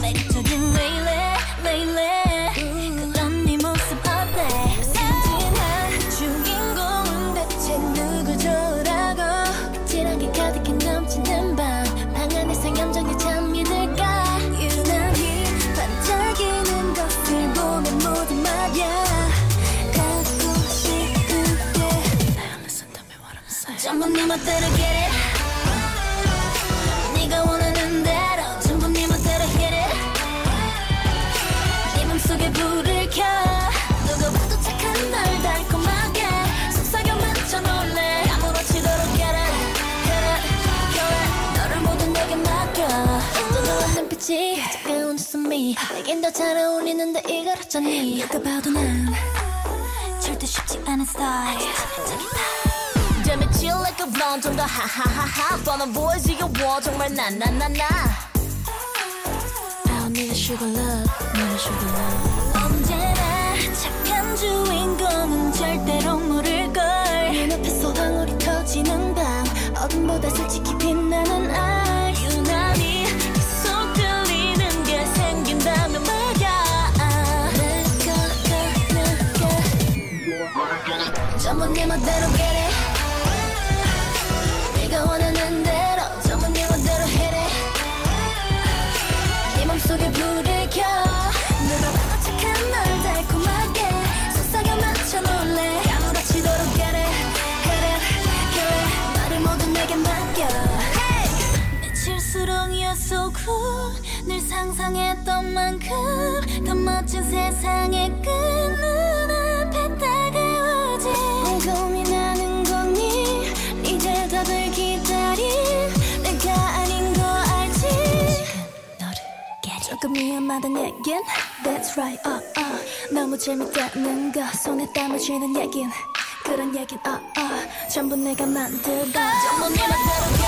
Jump 129.02 129.16
on 129.16 129.72
me 129.72 129.78
like 129.78 129.88
that. 129.88 130.41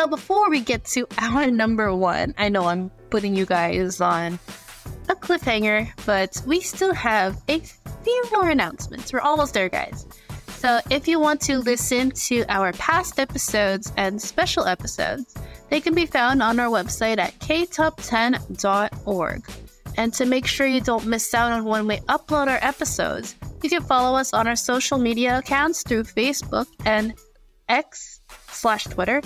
Now, 0.00 0.06
before 0.06 0.48
we 0.48 0.60
get 0.60 0.86
to 0.96 1.06
our 1.18 1.50
number 1.50 1.94
one, 1.94 2.34
I 2.38 2.48
know 2.48 2.64
I'm 2.64 2.88
putting 3.10 3.36
you 3.36 3.44
guys 3.44 4.00
on 4.00 4.38
a 5.10 5.14
cliffhanger, 5.14 5.92
but 6.06 6.42
we 6.46 6.62
still 6.62 6.94
have 6.94 7.36
a 7.48 7.58
few 7.58 8.24
more 8.32 8.48
announcements. 8.48 9.12
We're 9.12 9.20
almost 9.20 9.52
there, 9.52 9.68
guys. 9.68 10.06
So, 10.56 10.80
if 10.88 11.06
you 11.06 11.20
want 11.20 11.42
to 11.42 11.58
listen 11.58 12.12
to 12.12 12.46
our 12.48 12.72
past 12.72 13.20
episodes 13.20 13.92
and 13.98 14.22
special 14.22 14.64
episodes, 14.64 15.34
they 15.68 15.82
can 15.82 15.94
be 15.94 16.06
found 16.06 16.42
on 16.42 16.58
our 16.58 16.70
website 16.70 17.18
at 17.18 17.38
ktop10.org. 17.40 19.50
And 19.98 20.14
to 20.14 20.24
make 20.24 20.46
sure 20.46 20.66
you 20.66 20.80
don't 20.80 21.04
miss 21.04 21.34
out 21.34 21.52
on 21.52 21.66
when 21.66 21.86
we 21.86 21.98
upload 22.08 22.48
our 22.48 22.58
episodes, 22.62 23.34
you 23.62 23.68
can 23.68 23.82
follow 23.82 24.16
us 24.16 24.32
on 24.32 24.48
our 24.48 24.56
social 24.56 24.96
media 24.96 25.36
accounts 25.36 25.82
through 25.82 26.04
Facebook 26.04 26.68
and 26.86 27.12
X 27.68 28.22
slash 28.48 28.84
Twitter. 28.84 29.20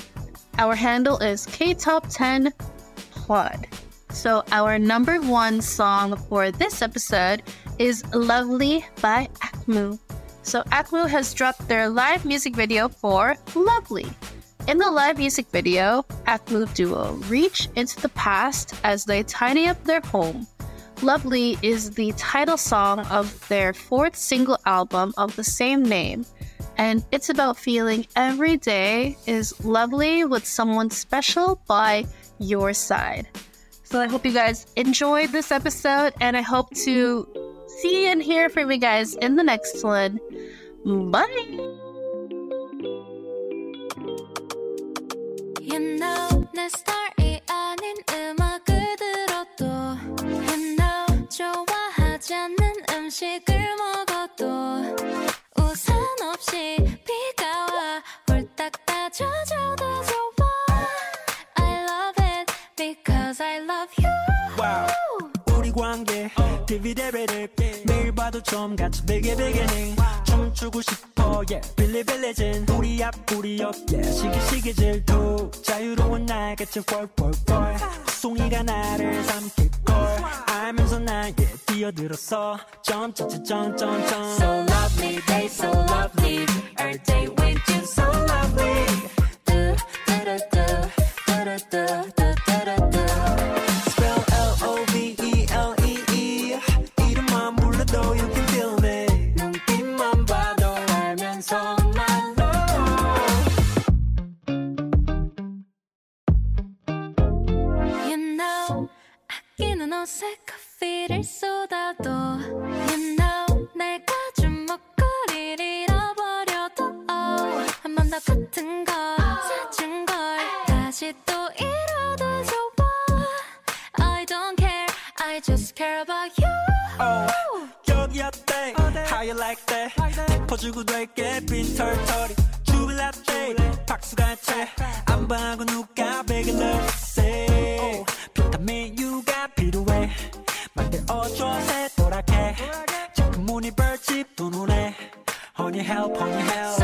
Our 0.56 0.76
handle 0.76 1.18
is 1.18 1.46
ktop10pod. 1.46 3.66
So 4.10 4.44
our 4.52 4.78
number 4.78 5.20
one 5.20 5.60
song 5.60 6.16
for 6.16 6.52
this 6.52 6.80
episode 6.80 7.42
is 7.80 8.04
Lovely 8.14 8.86
by 9.00 9.28
AKMU. 9.42 9.98
So 10.42 10.62
AKMU 10.70 11.08
has 11.08 11.34
dropped 11.34 11.66
their 11.66 11.88
live 11.88 12.24
music 12.24 12.54
video 12.54 12.88
for 12.88 13.36
Lovely. 13.56 14.06
In 14.68 14.78
the 14.78 14.90
live 14.90 15.18
music 15.18 15.46
video, 15.50 16.04
AKMU 16.28 16.72
duo 16.74 17.14
reach 17.28 17.68
into 17.74 18.00
the 18.00 18.10
past 18.10 18.74
as 18.84 19.04
they 19.04 19.24
tidy 19.24 19.66
up 19.66 19.82
their 19.82 20.02
home. 20.02 20.46
Lovely 21.02 21.58
is 21.62 21.90
the 21.90 22.12
title 22.12 22.56
song 22.56 23.00
of 23.06 23.48
their 23.48 23.72
fourth 23.72 24.14
single 24.14 24.58
album 24.64 25.12
of 25.16 25.34
the 25.34 25.42
same 25.42 25.82
name, 25.82 26.24
and 26.77 27.03
it's 27.11 27.29
about 27.29 27.57
feeling 27.57 28.07
every 28.15 28.57
day 28.57 29.17
is 29.27 29.53
lovely 29.65 30.23
with 30.23 30.45
someone 30.45 30.89
special 30.89 31.61
by 31.67 32.05
your 32.39 32.73
side. 32.73 33.27
So 33.83 33.99
I 33.99 34.07
hope 34.07 34.25
you 34.25 34.31
guys 34.31 34.65
enjoyed 34.75 35.31
this 35.31 35.51
episode, 35.51 36.13
and 36.21 36.37
I 36.37 36.41
hope 36.41 36.69
to 36.85 37.27
see 37.81 38.07
and 38.07 38.21
hear 38.21 38.49
from 38.49 38.71
you 38.71 38.77
guys 38.77 39.15
in 39.15 39.35
the 39.35 39.43
next 39.43 39.83
one. 39.83 40.19
Bye! 40.85 41.27
You 45.61 45.97
know 45.97 46.47
내 46.53 46.67
스타일이 46.69 47.41
아닌 47.47 47.95
음악을 48.09 48.95
들어도 48.97 49.65
You 50.25 50.75
know 50.75 51.27
좋아하지 51.29 52.33
않는 52.33 52.73
음식을 52.91 53.75
먹어도 53.77 55.12
우산 55.74 55.96
없이 56.32 56.76
비가 57.04 57.66
와. 57.74 58.02
홀딱 58.30 58.72
따져줘도 58.86 59.84
좋아 60.04 60.46
I 61.56 61.82
love 61.82 62.24
it 62.24 62.52
because 62.76 63.42
I 63.42 63.56
love 63.56 63.92
you. 63.98 64.14
와우 64.56 65.58
우리 65.58 65.72
관계 65.72 66.30
디비데베를 66.66 67.48
매일 67.86 68.14
봐도 68.14 68.40
좀 68.40 68.76
같이 68.76 69.04
베개 69.04 69.34
베개ning. 69.34 69.96
춤추고 70.24 70.80
싶어 70.82 71.42
yeah. 71.50 71.74
빌리빌리진 71.74 72.66
우리 72.70 73.02
앞 73.02 73.14
우리 73.32 73.58
옆 73.58 73.74
yeah. 73.92 74.12
시기시기 74.16 74.74
질투. 74.74 75.50
자유로운 75.64 76.24
날 76.26 76.54
같이 76.54 76.80
뻘뻘뻘 76.82 77.76
송이가 78.24 78.62
나를 78.62 79.22
삼킬걸. 79.22 79.94
알면서 80.46 80.98
나에게 80.98 81.46
뛰어들었어 81.66 82.58
점점점점점점. 82.80 84.24
So 84.30 84.46
lovely 84.46 85.20
day 85.26 85.44
so 85.44 85.68
lovely. 85.68 86.46
Every 86.78 86.98
day 87.04 87.28
with 87.28 87.60
you 87.68 87.82
so 87.84 88.02
lovely. 88.02 88.86
뚜뚜루뚜. 91.84 92.33
옷에 110.04 110.36
커피를 110.44 111.24
쏟아도 111.24 112.10
You 112.10 113.16
know 113.16 113.68
내가 113.74 114.12
준 114.38 114.66
목걸이를 114.66 115.64
잃어버려도 115.64 116.84
oh, 117.08 117.72
한번 117.82 118.10
더 118.10 118.18
같은 118.18 118.84
걸 118.84 118.94
사준 119.16 120.04
걸 120.04 120.14
다시 120.66 121.10
또 121.24 121.32
잃어도 121.58 122.44
좋아. 122.44 123.24
I 123.98 124.26
don't 124.26 124.58
care 124.58 124.86
I 125.22 125.40
just 125.40 125.74
care 125.74 126.02
about 126.02 126.34
you. 126.38 126.52
Oh, 127.00 127.66
여기 127.88 128.20
어때? 128.20 128.74
How 129.08 129.22
you 129.22 129.32
like 129.32 129.64
that? 129.64 129.94
퍼주고 130.46 130.84
될게 130.84 131.40
빈 131.46 131.74
털털이. 131.74 132.34
주빌라떼 132.64 133.86
박수가 133.86 134.36
채안 134.36 135.26
봐고 135.26 135.64
누가 135.64 136.22
베개를 136.24 136.78
your 145.74 145.84
help, 145.84 146.20
on 146.20 146.28
your 146.28 146.40
help. 146.40 146.83